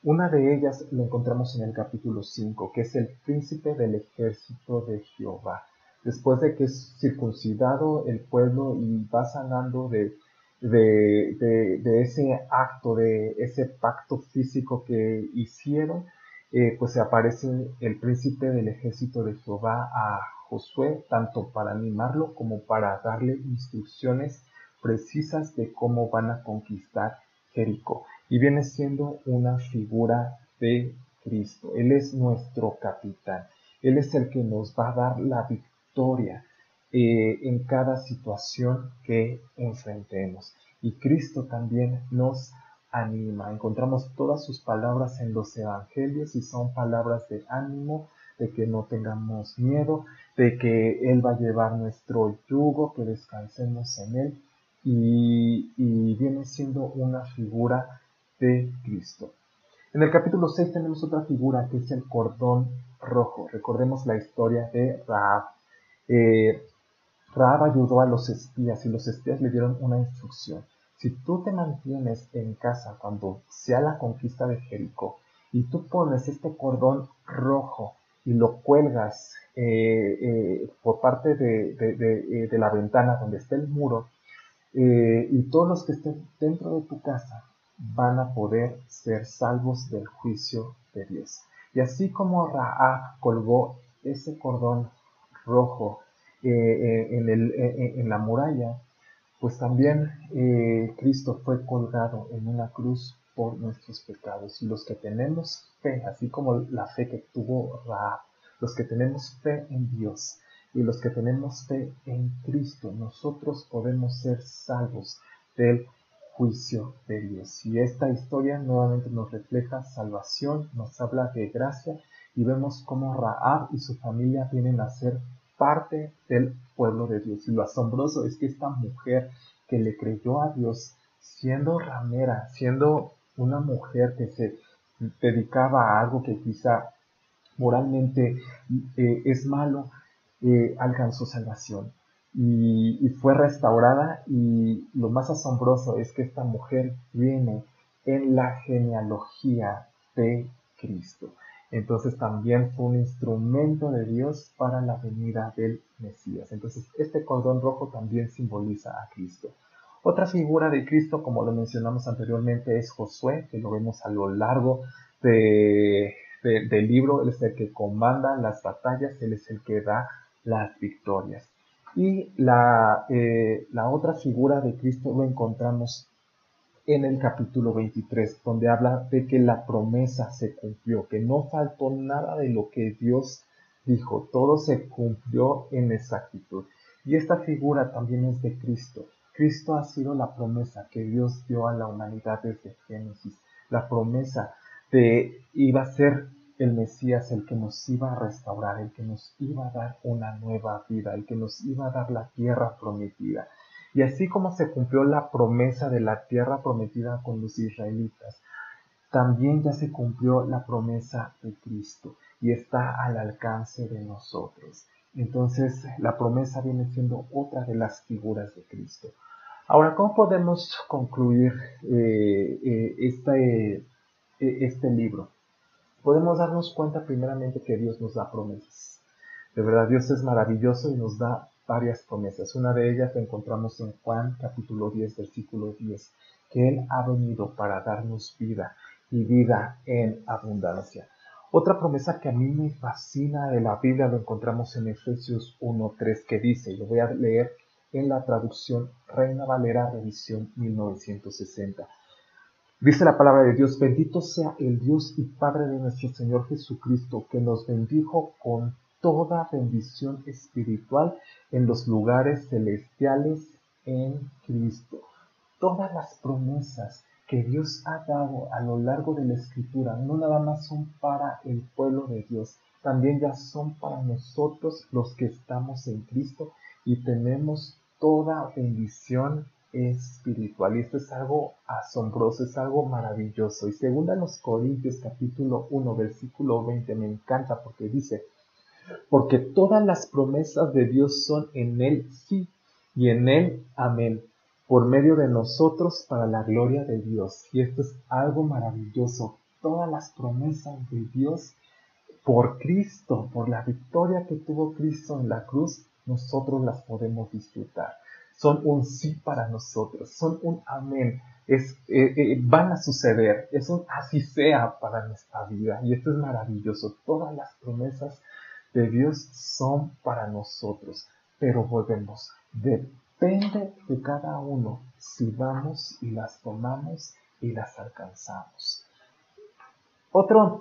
Una 0.03 0.29
de 0.29 0.55
ellas 0.55 0.85
lo 0.91 1.03
encontramos 1.03 1.55
en 1.55 1.67
el 1.67 1.73
capítulo 1.73 2.23
5, 2.23 2.71
que 2.73 2.81
es 2.81 2.95
el 2.95 3.09
príncipe 3.25 3.75
del 3.75 3.95
ejército 3.95 4.81
de 4.81 4.99
Jehová. 4.99 5.63
Después 6.03 6.39
de 6.39 6.55
que 6.55 6.65
es 6.65 6.95
circuncidado 6.99 8.05
el 8.07 8.19
pueblo 8.19 8.77
y 8.79 9.05
va 9.13 9.25
sanando 9.25 9.89
de, 9.89 10.15
de, 10.61 12.01
ese 12.01 12.39
acto, 12.49 12.95
de 12.95 13.35
ese 13.37 13.65
pacto 13.65 14.19
físico 14.19 14.83
que 14.85 15.29
hicieron, 15.33 16.05
eh, 16.51 16.75
pues 16.79 16.93
se 16.93 17.01
aparece 17.01 17.47
el 17.79 17.99
príncipe 17.99 18.49
del 18.49 18.69
ejército 18.69 19.23
de 19.23 19.35
Jehová 19.35 19.89
a 19.93 20.19
Josué, 20.49 21.05
tanto 21.09 21.49
para 21.49 21.71
animarlo 21.71 22.33
como 22.35 22.61
para 22.61 23.01
darle 23.03 23.33
instrucciones 23.33 24.43
precisas 24.81 25.55
de 25.55 25.73
cómo 25.73 26.09
van 26.09 26.31
a 26.31 26.43
conquistar 26.43 27.17
Jericó. 27.51 28.05
Y 28.29 28.39
viene 28.39 28.63
siendo 28.63 29.19
una 29.25 29.57
figura 29.57 30.37
de 30.59 30.95
Cristo. 31.23 31.73
Él 31.75 31.91
es 31.91 32.13
nuestro 32.13 32.77
capitán. 32.81 33.43
Él 33.81 33.97
es 33.97 34.13
el 34.15 34.29
que 34.29 34.43
nos 34.43 34.75
va 34.77 34.89
a 34.89 34.95
dar 34.95 35.19
la 35.19 35.43
victoria 35.43 36.45
eh, 36.91 37.39
en 37.43 37.63
cada 37.63 37.97
situación 37.97 38.91
que 39.03 39.41
enfrentemos. 39.55 40.53
Y 40.81 40.93
Cristo 40.93 41.45
también 41.45 42.01
nos 42.11 42.53
anima. 42.91 43.51
Encontramos 43.51 44.13
todas 44.15 44.45
sus 44.45 44.61
palabras 44.61 45.19
en 45.19 45.33
los 45.33 45.55
evangelios 45.57 46.35
y 46.35 46.41
son 46.41 46.73
palabras 46.73 47.27
de 47.29 47.43
ánimo, 47.49 48.09
de 48.39 48.51
que 48.51 48.67
no 48.67 48.85
tengamos 48.85 49.57
miedo, 49.57 50.05
de 50.37 50.57
que 50.57 51.11
Él 51.11 51.25
va 51.25 51.31
a 51.31 51.39
llevar 51.39 51.73
nuestro 51.73 52.37
yugo, 52.47 52.93
que 52.93 53.03
descansemos 53.03 53.97
en 53.97 54.15
Él 54.15 54.43
y, 54.83 56.15
viene 56.15 56.45
siendo 56.45 56.83
una 56.85 57.25
figura 57.25 58.01
de 58.39 58.71
Cristo. 58.83 59.33
En 59.93 60.03
el 60.03 60.11
capítulo 60.11 60.47
6 60.47 60.73
tenemos 60.73 61.03
otra 61.03 61.21
figura 61.23 61.67
que 61.69 61.77
es 61.77 61.91
el 61.91 62.03
cordón 62.07 62.69
rojo. 63.01 63.47
Recordemos 63.51 64.05
la 64.05 64.15
historia 64.15 64.69
de 64.71 65.03
Raab. 65.07 65.43
Eh, 66.07 66.63
Raab 67.35 67.63
ayudó 67.65 68.01
a 68.01 68.05
los 68.05 68.29
espías 68.29 68.85
y 68.85 68.89
los 68.89 69.07
espías 69.07 69.41
le 69.41 69.49
dieron 69.49 69.77
una 69.81 69.97
instrucción. 69.97 70.63
Si 70.97 71.11
tú 71.11 71.43
te 71.43 71.51
mantienes 71.51 72.29
en 72.33 72.53
casa 72.55 72.97
cuando 72.99 73.41
sea 73.49 73.81
la 73.81 73.97
conquista 73.97 74.47
de 74.47 74.59
Jericó 74.61 75.17
y 75.51 75.63
tú 75.63 75.87
pones 75.87 76.27
este 76.27 76.55
cordón 76.55 77.07
rojo 77.25 77.96
y 78.27 78.33
lo 78.33 78.57
cuelgas 78.57 79.33
eh, 79.55 80.19
eh, 80.21 80.69
por 80.83 81.01
parte 81.01 81.33
de, 81.35 82.49
la 82.51 82.69
ventana 82.69 83.17
donde 83.19 83.37
está 83.37 83.55
el 83.55 83.67
muro, 83.67 84.07
y 84.73 85.41
todos 85.49 85.67
los 85.67 85.83
que 85.85 85.93
estén 85.93 86.27
dentro 86.39 86.75
de 86.75 86.87
tu 86.87 87.01
casa 87.01 87.43
van 87.79 88.19
a 88.19 88.33
poder 88.35 88.79
ser 88.87 89.25
salvos 89.25 89.89
del 89.89 90.05
juicio 90.05 90.75
de 90.93 91.05
Dios. 91.05 91.41
Y 91.73 91.79
así 91.79 92.11
como 92.11 92.47
Raab 92.47 93.19
colgó 93.19 93.79
ese 94.03 94.37
cordón 94.37 94.89
rojo 95.45 96.01
eh, 96.43 96.49
eh, 96.49 97.17
en, 97.17 97.29
el, 97.29 97.51
eh, 97.51 97.93
en, 97.99 98.09
la 98.09 98.19
muralla, 98.19 98.79
pues 99.39 99.57
también 99.57 100.11
Cristo 100.97 101.41
fue 101.43 101.65
colgado 101.65 102.27
en 102.31 102.47
una 102.47 102.69
cruz 102.69 103.15
por 103.37 103.59
nuestros 103.59 104.01
pecados. 104.01 104.63
Los 104.63 104.83
que 104.83 104.95
tenemos 104.95 105.69
fe, 105.81 106.03
así 106.05 106.27
como 106.27 106.55
la 106.71 106.87
fe 106.87 107.07
que 107.07 107.23
tuvo 107.31 107.83
Raab, 107.85 108.19
los 108.59 108.73
que 108.73 108.83
tenemos 108.83 109.37
fe 109.43 109.67
en 109.69 109.95
Dios 109.95 110.39
y 110.73 110.81
los 110.81 110.99
que 110.99 111.11
tenemos 111.11 111.67
fe 111.67 111.93
en 112.07 112.31
Cristo, 112.43 112.91
nosotros 112.91 113.67
podemos 113.71 114.19
ser 114.21 114.41
salvos 114.41 115.19
del 115.55 115.85
juicio 116.31 116.95
de 117.07 117.21
Dios. 117.21 117.63
Y 117.63 117.79
esta 117.79 118.09
historia 118.09 118.57
nuevamente 118.57 119.11
nos 119.11 119.29
refleja 119.31 119.83
salvación, 119.83 120.71
nos 120.73 120.99
habla 120.99 121.31
de 121.35 121.49
gracia 121.49 121.95
y 122.35 122.43
vemos 122.43 122.83
cómo 122.87 123.13
Raab 123.13 123.69
y 123.71 123.77
su 123.77 123.97
familia 123.97 124.49
vienen 124.51 124.81
a 124.81 124.89
ser 124.89 125.19
parte 125.59 126.11
del 126.27 126.55
pueblo 126.75 127.05
de 127.05 127.19
Dios. 127.19 127.47
Y 127.47 127.51
lo 127.51 127.61
asombroso 127.61 128.25
es 128.25 128.35
que 128.37 128.47
esta 128.47 128.69
mujer 128.69 129.29
que 129.67 129.77
le 129.77 129.95
creyó 129.95 130.41
a 130.41 130.53
Dios, 130.53 130.95
siendo 131.19 131.77
ramera, 131.77 132.49
siendo 132.49 133.16
una 133.37 133.59
mujer 133.59 134.15
que 134.17 134.27
se 134.27 134.55
dedicaba 135.21 135.91
a 135.91 136.01
algo 136.01 136.23
que 136.23 136.37
quizá 136.39 136.89
moralmente 137.57 138.37
eh, 138.97 139.21
es 139.25 139.45
malo, 139.45 139.89
eh, 140.41 140.75
alcanzó 140.79 141.25
salvación 141.25 141.91
y, 142.37 143.09
fue 143.19 143.33
restaurada 143.33 144.23
y 144.27 144.87
lo 144.93 145.09
más 145.09 145.29
asombroso 145.29 145.97
es 145.97 146.11
que 146.13 146.21
esta 146.21 146.43
mujer 146.43 146.93
viene 147.13 147.63
en 148.05 148.35
la 148.35 148.59
genealogía 148.61 149.87
de 150.15 150.47
Cristo. 150.79 151.33
Entonces 151.71 152.17
también 152.17 152.71
fue 152.71 152.85
un 152.85 152.95
instrumento 152.97 153.91
de 153.91 154.05
Dios 154.05 154.51
para 154.57 154.81
la 154.81 154.97
venida 154.97 155.53
del 155.57 155.81
Mesías. 155.97 156.51
Entonces 156.51 156.87
este 156.99 157.25
cordón 157.25 157.61
rojo 157.61 157.87
también 157.87 158.29
simboliza 158.29 158.91
a 158.91 159.09
Cristo. 159.13 159.49
Otra 160.09 160.25
figura 160.25 160.69
de 160.69 160.85
Cristo, 160.85 161.21
como 161.21 161.43
lo 161.43 161.51
mencionamos 161.51 162.07
anteriormente, 162.07 162.77
es 162.77 162.91
Josué, 162.91 163.49
que 163.51 163.57
lo 163.57 163.71
vemos 163.71 164.05
a 164.05 164.09
lo 164.09 164.33
largo 164.33 164.83
del 165.21 166.87
libro. 166.87 167.21
Él 167.21 167.27
es 167.27 167.41
el 167.41 167.55
que 167.55 167.73
comanda 167.73 168.37
las 168.37 168.63
batallas, 168.63 169.21
él 169.21 169.33
es 169.33 169.51
el 169.51 169.61
que 169.63 169.81
da 169.81 170.07
las 170.45 170.79
victorias. 170.79 171.49
Y 171.93 172.31
la, 172.37 173.05
eh, 173.09 173.67
la 173.73 173.89
otra 173.89 174.13
figura 174.13 174.61
de 174.61 174.77
Cristo 174.77 175.13
lo 175.13 175.25
encontramos 175.25 176.07
en 176.85 177.03
el 177.03 177.19
capítulo 177.19 177.73
23, 177.73 178.41
donde 178.45 178.69
habla 178.69 179.09
de 179.11 179.27
que 179.27 179.39
la 179.39 179.65
promesa 179.65 180.31
se 180.31 180.55
cumplió, 180.55 181.09
que 181.09 181.19
no 181.19 181.49
faltó 181.51 181.89
nada 181.89 182.37
de 182.37 182.47
lo 182.47 182.69
que 182.69 182.95
Dios 182.97 183.43
dijo, 183.83 184.29
todo 184.31 184.57
se 184.57 184.87
cumplió 184.87 185.67
en 185.71 185.91
exactitud. 185.91 186.63
Y 187.03 187.17
esta 187.17 187.39
figura 187.39 187.91
también 187.91 188.23
es 188.23 188.41
de 188.41 188.57
Cristo. 188.57 189.07
Cristo 189.37 189.75
ha 189.75 189.83
sido 189.83 190.15
la 190.15 190.35
promesa 190.35 190.87
que 190.89 191.03
Dios 191.03 191.45
dio 191.47 191.67
a 191.67 191.73
la 191.75 191.85
humanidad 191.85 192.41
desde 192.41 192.75
Génesis, 192.87 193.37
la 193.69 193.87
promesa 193.87 194.55
de 194.91 195.45
iba 195.53 195.83
a 195.83 195.91
ser 195.91 196.29
el 196.57 196.73
Mesías, 196.73 197.31
el 197.31 197.45
que 197.45 197.53
nos 197.53 197.87
iba 197.87 198.13
a 198.13 198.15
restaurar, 198.15 198.79
el 198.79 198.91
que 198.93 199.03
nos 199.03 199.35
iba 199.37 199.67
a 199.67 199.71
dar 199.71 199.97
una 200.01 200.35
nueva 200.37 200.83
vida, 200.89 201.13
el 201.13 201.27
que 201.27 201.35
nos 201.35 201.63
iba 201.63 201.85
a 201.85 201.91
dar 201.91 202.09
la 202.09 202.29
tierra 202.29 202.77
prometida. 202.81 203.47
Y 203.93 204.01
así 204.01 204.27
como 204.27 204.51
se 204.55 204.71
cumplió 204.71 205.03
la 205.03 205.29
promesa 205.29 205.87
de 205.91 205.99
la 205.99 206.25
tierra 206.25 206.63
prometida 206.63 207.21
con 207.21 207.39
los 207.39 207.59
israelitas, 207.59 208.41
también 209.11 209.61
ya 209.61 209.71
se 209.71 209.91
cumplió 209.91 210.47
la 210.47 210.65
promesa 210.65 211.35
de 211.43 211.53
Cristo 211.59 212.15
y 212.41 212.53
está 212.53 213.03
al 213.05 213.17
alcance 213.19 213.87
de 213.87 214.03
nosotros. 214.03 214.87
Entonces 215.13 215.85
la 215.99 216.17
promesa 216.17 216.61
viene 216.61 216.87
siendo 216.87 217.27
otra 217.31 217.65
de 217.65 217.75
las 217.75 218.01
figuras 218.01 218.55
de 218.55 218.63
Cristo. 218.63 219.09
Ahora, 219.67 219.95
¿cómo 219.95 220.15
podemos 220.15 220.77
concluir 220.87 221.53
este, 222.97 223.85
este 224.39 224.89
libro? 224.89 225.29
podemos 226.07 226.37
darnos 226.37 226.73
cuenta 226.73 227.03
primeramente 227.03 227.61
que 227.61 227.75
Dios 227.75 227.99
nos 227.99 228.13
da 228.13 228.31
promesas. 228.31 229.01
De 229.53 229.61
verdad, 229.61 229.89
Dios 229.89 230.09
es 230.09 230.23
maravilloso 230.23 230.89
y 230.89 230.95
nos 230.95 231.17
da 231.17 231.49
varias 231.67 232.01
promesas. 232.07 232.55
Una 232.55 232.71
de 232.71 232.89
ellas 232.89 233.13
la 233.13 233.19
encontramos 233.19 233.81
en 233.81 233.91
Juan 234.03 234.37
capítulo 234.39 234.89
10, 234.89 235.17
versículo 235.17 235.73
10, 235.77 236.13
que 236.49 236.69
Él 236.69 236.87
ha 236.89 237.05
venido 237.05 237.53
para 237.57 237.81
darnos 237.81 238.37
vida 238.39 238.73
y 239.11 239.25
vida 239.25 239.79
en 239.85 240.23
abundancia. 240.27 241.09
Otra 241.51 241.77
promesa 241.77 242.21
que 242.21 242.29
a 242.29 242.31
mí 242.31 242.47
me 242.47 242.69
fascina 242.69 243.49
de 243.49 243.59
la 243.59 243.75
Biblia 243.75 244.07
lo 244.07 244.19
encontramos 244.19 244.77
en 244.77 244.87
Efesios 244.87 245.57
1.3 245.59 246.25
que 246.25 246.39
dice, 246.39 246.77
lo 246.77 246.85
voy 246.85 246.99
a 246.99 247.11
leer 247.11 247.51
en 247.93 248.09
la 248.09 248.25
traducción 248.25 248.89
Reina 249.07 249.45
Valera 249.45 249.89
Revisión 249.89 250.51
1960. 250.55 251.87
Dice 252.79 253.05
la 253.05 253.17
palabra 253.17 253.43
de 253.43 253.53
Dios, 253.53 253.79
bendito 253.79 254.21
sea 254.21 254.55
el 254.59 254.79
Dios 254.79 255.15
y 255.17 255.23
Padre 255.23 255.67
de 255.67 255.79
nuestro 255.79 256.09
Señor 256.09 256.47
Jesucristo, 256.47 257.25
que 257.31 257.41
nos 257.41 257.65
bendijo 257.65 258.35
con 258.39 258.75
toda 259.01 259.49
bendición 259.51 260.23
espiritual 260.27 261.17
en 261.51 261.65
los 261.65 261.87
lugares 261.87 262.47
celestiales 262.49 263.47
en 263.85 264.29
Cristo. 264.45 265.01
Todas 265.59 265.93
las 265.93 266.19
promesas 266.21 267.03
que 267.27 267.43
Dios 267.43 267.81
ha 267.85 268.05
dado 268.07 268.53
a 268.53 268.61
lo 268.61 268.77
largo 268.77 269.13
de 269.15 269.25
la 269.25 269.33
escritura 269.33 269.95
no 269.97 270.17
nada 270.17 270.39
más 270.39 270.67
son 270.67 270.93
para 270.99 271.39
el 271.45 271.61
pueblo 271.75 272.07
de 272.07 272.25
Dios, 272.29 272.59
también 272.81 273.19
ya 273.19 273.33
son 273.33 273.73
para 273.75 274.01
nosotros 274.01 274.87
los 274.91 275.15
que 275.15 275.25
estamos 275.25 275.87
en 275.87 276.01
Cristo 276.03 276.53
y 276.87 276.95
tenemos 277.03 277.77
toda 277.99 278.53
bendición 278.55 279.45
espiritual. 279.73 280.77
Y 280.77 280.79
esto 280.79 280.95
es 280.95 281.11
algo 281.11 281.55
asombroso, 281.67 282.45
es 282.45 282.57
algo 282.57 282.85
maravilloso. 282.85 283.67
Y 283.67 283.73
según 283.73 284.09
a 284.09 284.15
los 284.15 284.37
Corintios 284.37 284.95
capítulo 285.03 285.67
1 285.69 285.95
versículo 285.97 286.63
20 286.63 286.95
me 286.95 287.07
encanta 287.07 287.61
porque 287.61 287.89
dice, 287.89 288.23
porque 289.09 289.37
todas 289.37 289.85
las 289.85 290.07
promesas 290.07 290.73
de 290.73 290.85
Dios 290.85 291.25
son 291.25 291.49
en 291.53 291.81
Él 291.81 292.07
sí 292.09 292.47
y 292.95 293.09
en 293.09 293.27
Él 293.27 293.65
amén, 293.75 294.23
por 294.65 294.85
medio 294.85 295.17
de 295.17 295.27
nosotros 295.27 296.05
para 296.07 296.25
la 296.25 296.43
gloria 296.43 296.85
de 296.85 296.99
Dios. 297.01 297.47
Y 297.51 297.59
esto 297.59 297.81
es 297.81 297.93
algo 298.07 298.43
maravilloso. 298.43 299.39
Todas 299.61 299.91
las 299.91 300.11
promesas 300.11 300.89
de 300.89 301.01
Dios 301.13 301.53
por 302.23 302.59
Cristo, 302.59 303.29
por 303.33 303.49
la 303.49 303.63
victoria 303.63 304.25
que 304.25 304.35
tuvo 304.35 304.71
Cristo 304.71 305.19
en 305.19 305.27
la 305.27 305.45
cruz, 305.45 305.86
nosotros 306.07 306.63
las 306.63 306.81
podemos 306.83 307.31
disfrutar 307.31 307.97
son 308.37 308.61
un 308.63 308.85
sí 308.85 309.15
para 309.23 309.47
nosotros, 309.47 310.11
son 310.11 310.39
un 310.43 310.61
amén, 310.65 311.21
es, 311.47 311.71
eh, 311.87 312.13
eh, 312.15 312.39
van 312.41 312.71
a 312.71 312.77
suceder, 312.77 313.49
es 313.51 313.69
un 313.69 313.83
así 313.89 314.21
sea 314.21 314.79
para 314.79 315.07
nuestra 315.07 315.45
vida. 315.45 315.79
Y 315.83 315.93
esto 315.93 316.11
es 316.11 316.17
maravilloso, 316.17 316.95
todas 317.05 317.35
las 317.35 317.55
promesas 317.61 318.21
de 318.73 318.89
Dios 318.89 319.29
son 319.33 319.91
para 320.03 320.27
nosotros, 320.27 321.07
pero 321.39 321.63
volvemos, 321.63 322.31
Depende 322.53 323.73
de 323.87 324.01
cada 324.01 324.39
uno 324.39 324.81
si 324.97 325.29
vamos 325.31 325.97
y 326.01 326.11
las 326.11 326.39
tomamos 326.41 327.13
y 327.41 327.51
las 327.51 327.77
alcanzamos. 327.77 328.83
Otra 330.11 330.57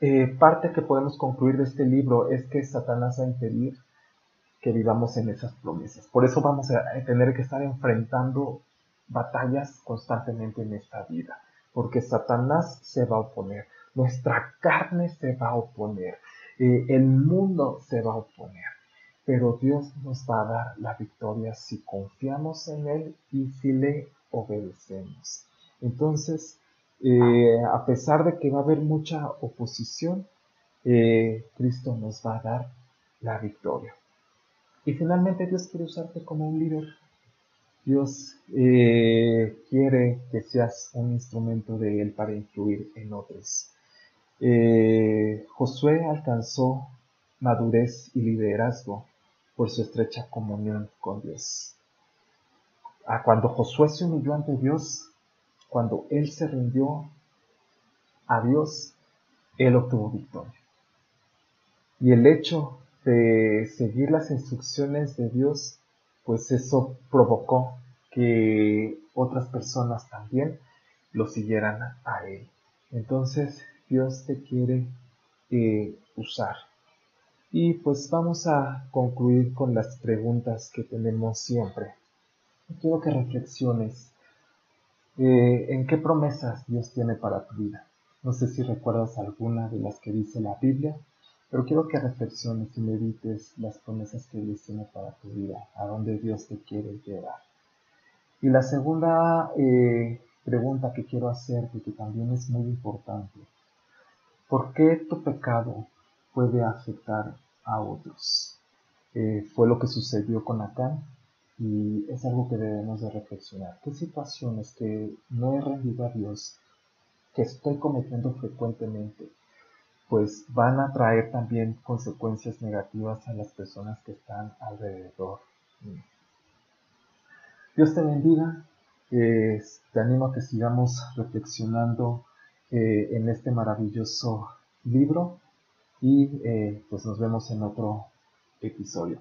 eh, 0.00 0.26
parte 0.38 0.72
que 0.72 0.82
podemos 0.82 1.18
concluir 1.18 1.56
de 1.56 1.64
este 1.64 1.84
libro 1.84 2.30
es 2.30 2.44
que 2.46 2.64
Satanás 2.64 3.18
va 3.18 3.24
a 3.24 3.28
impedir 3.28 3.78
que 4.64 4.72
vivamos 4.72 5.18
en 5.18 5.28
esas 5.28 5.52
promesas. 5.56 6.06
Por 6.06 6.24
eso 6.24 6.40
vamos 6.40 6.70
a 6.70 6.82
tener 7.04 7.34
que 7.34 7.42
estar 7.42 7.60
enfrentando 7.60 8.62
batallas 9.08 9.82
constantemente 9.84 10.62
en 10.62 10.72
esta 10.72 11.02
vida, 11.02 11.38
porque 11.74 12.00
Satanás 12.00 12.78
se 12.80 13.04
va 13.04 13.18
a 13.18 13.20
oponer, 13.20 13.66
nuestra 13.94 14.54
carne 14.60 15.10
se 15.10 15.36
va 15.36 15.50
a 15.50 15.56
oponer, 15.56 16.14
eh, 16.58 16.86
el 16.88 17.04
mundo 17.04 17.80
se 17.82 18.00
va 18.00 18.14
a 18.14 18.16
oponer, 18.16 18.64
pero 19.26 19.58
Dios 19.60 19.94
nos 20.02 20.24
va 20.24 20.40
a 20.40 20.46
dar 20.46 20.78
la 20.78 20.94
victoria 20.94 21.52
si 21.52 21.82
confiamos 21.82 22.66
en 22.68 22.88
Él 22.88 23.16
y 23.32 23.50
si 23.60 23.70
le 23.70 24.08
obedecemos. 24.30 25.44
Entonces, 25.82 26.58
eh, 27.02 27.62
a 27.70 27.84
pesar 27.84 28.24
de 28.24 28.38
que 28.38 28.50
va 28.50 28.60
a 28.60 28.62
haber 28.62 28.78
mucha 28.78 29.28
oposición, 29.42 30.26
eh, 30.86 31.44
Cristo 31.54 31.94
nos 31.94 32.22
va 32.24 32.38
a 32.38 32.42
dar 32.42 32.68
la 33.20 33.36
victoria. 33.36 33.94
Y 34.84 34.92
finalmente 34.94 35.46
Dios 35.46 35.68
quiere 35.68 35.86
usarte 35.86 36.24
como 36.24 36.48
un 36.48 36.58
líder. 36.58 36.84
Dios 37.84 38.36
eh, 38.54 39.56
quiere 39.68 40.20
que 40.30 40.42
seas 40.42 40.90
un 40.94 41.12
instrumento 41.12 41.78
de 41.78 42.00
Él 42.00 42.12
para 42.12 42.34
influir 42.34 42.90
en 42.94 43.12
otros. 43.12 43.70
Eh, 44.40 45.46
Josué 45.54 46.04
alcanzó 46.04 46.88
madurez 47.40 48.10
y 48.14 48.20
liderazgo 48.20 49.06
por 49.56 49.70
su 49.70 49.82
estrecha 49.82 50.26
comunión 50.30 50.90
con 51.00 51.20
Dios. 51.22 51.74
Ah, 53.06 53.22
cuando 53.22 53.48
Josué 53.48 53.88
se 53.88 54.04
humilló 54.04 54.34
ante 54.34 54.56
Dios, 54.56 55.10
cuando 55.68 56.06
él 56.10 56.30
se 56.30 56.46
rindió 56.46 57.10
a 58.26 58.40
Dios, 58.40 58.94
él 59.58 59.76
obtuvo 59.76 60.10
victoria. 60.10 60.54
Y 62.00 62.12
el 62.12 62.26
hecho 62.26 62.78
de 63.04 63.70
seguir 63.76 64.10
las 64.10 64.30
instrucciones 64.30 65.16
de 65.16 65.28
Dios, 65.28 65.78
pues 66.24 66.50
eso 66.50 66.96
provocó 67.10 67.76
que 68.10 68.98
otras 69.14 69.48
personas 69.48 70.08
también 70.08 70.58
lo 71.12 71.28
siguieran 71.28 71.80
a 72.04 72.26
Él. 72.26 72.48
Entonces 72.90 73.62
Dios 73.88 74.24
te 74.26 74.42
quiere 74.42 74.86
eh, 75.50 75.94
usar. 76.16 76.56
Y 77.52 77.74
pues 77.74 78.10
vamos 78.10 78.46
a 78.46 78.88
concluir 78.90 79.54
con 79.54 79.74
las 79.74 79.96
preguntas 79.98 80.70
que 80.74 80.82
tenemos 80.82 81.38
siempre. 81.38 81.94
Quiero 82.80 83.00
que 83.00 83.10
reflexiones 83.10 84.10
eh, 85.18 85.66
en 85.68 85.86
qué 85.86 85.98
promesas 85.98 86.66
Dios 86.66 86.92
tiene 86.92 87.14
para 87.14 87.46
tu 87.46 87.54
vida. 87.56 87.86
No 88.22 88.32
sé 88.32 88.48
si 88.48 88.62
recuerdas 88.62 89.18
alguna 89.18 89.68
de 89.68 89.78
las 89.78 90.00
que 90.00 90.10
dice 90.10 90.40
la 90.40 90.56
Biblia, 90.60 90.96
pero 91.54 91.66
quiero 91.66 91.86
que 91.86 92.00
reflexiones 92.00 92.76
y 92.76 92.80
medites 92.80 93.56
las 93.58 93.78
promesas 93.78 94.26
que 94.26 94.40
Dios 94.40 94.62
tiene 94.62 94.88
para 94.92 95.12
tu 95.12 95.28
vida, 95.28 95.68
a 95.76 95.84
dónde 95.84 96.18
Dios 96.18 96.48
te 96.48 96.58
quiere 96.58 96.98
llevar. 97.06 97.38
Y 98.42 98.48
la 98.48 98.60
segunda 98.60 99.52
eh, 99.56 100.20
pregunta 100.44 100.92
que 100.92 101.04
quiero 101.04 101.28
hacerte, 101.28 101.80
que 101.80 101.92
también 101.92 102.32
es 102.32 102.50
muy 102.50 102.62
importante, 102.62 103.38
¿por 104.48 104.72
qué 104.72 105.06
tu 105.08 105.22
pecado 105.22 105.86
puede 106.32 106.60
afectar 106.60 107.36
a 107.62 107.80
otros? 107.80 108.58
Eh, 109.14 109.48
fue 109.54 109.68
lo 109.68 109.78
que 109.78 109.86
sucedió 109.86 110.44
con 110.44 110.60
Acán 110.60 111.04
y 111.60 112.04
es 112.10 112.24
algo 112.24 112.48
que 112.48 112.56
debemos 112.56 113.00
de 113.00 113.10
reflexionar. 113.10 113.78
¿Qué 113.84 113.94
situaciones 113.94 114.72
que 114.72 115.14
no 115.30 115.54
he 115.54 115.60
rendido 115.60 116.04
a 116.04 116.10
Dios, 116.10 116.56
que 117.32 117.42
estoy 117.42 117.78
cometiendo 117.78 118.32
frecuentemente, 118.32 119.28
pues 120.08 120.44
van 120.48 120.80
a 120.80 120.92
traer 120.92 121.30
también 121.32 121.74
consecuencias 121.82 122.60
negativas 122.62 123.26
a 123.26 123.32
las 123.32 123.48
personas 123.48 123.98
que 124.00 124.12
están 124.12 124.52
alrededor. 124.60 125.40
Dios 127.76 127.94
te 127.94 128.02
bendiga. 128.02 128.64
te 129.10 130.00
animo 130.00 130.26
a 130.26 130.32
que 130.32 130.40
sigamos 130.40 131.00
reflexionando 131.16 132.24
eh, 132.70 133.08
en 133.12 133.28
este 133.28 133.50
maravilloso 133.50 134.48
libro 134.84 135.38
y 136.00 136.40
eh, 136.44 136.82
pues 136.90 137.06
nos 137.06 137.18
vemos 137.18 137.50
en 137.50 137.62
otro 137.62 138.06
episodio. 138.60 139.20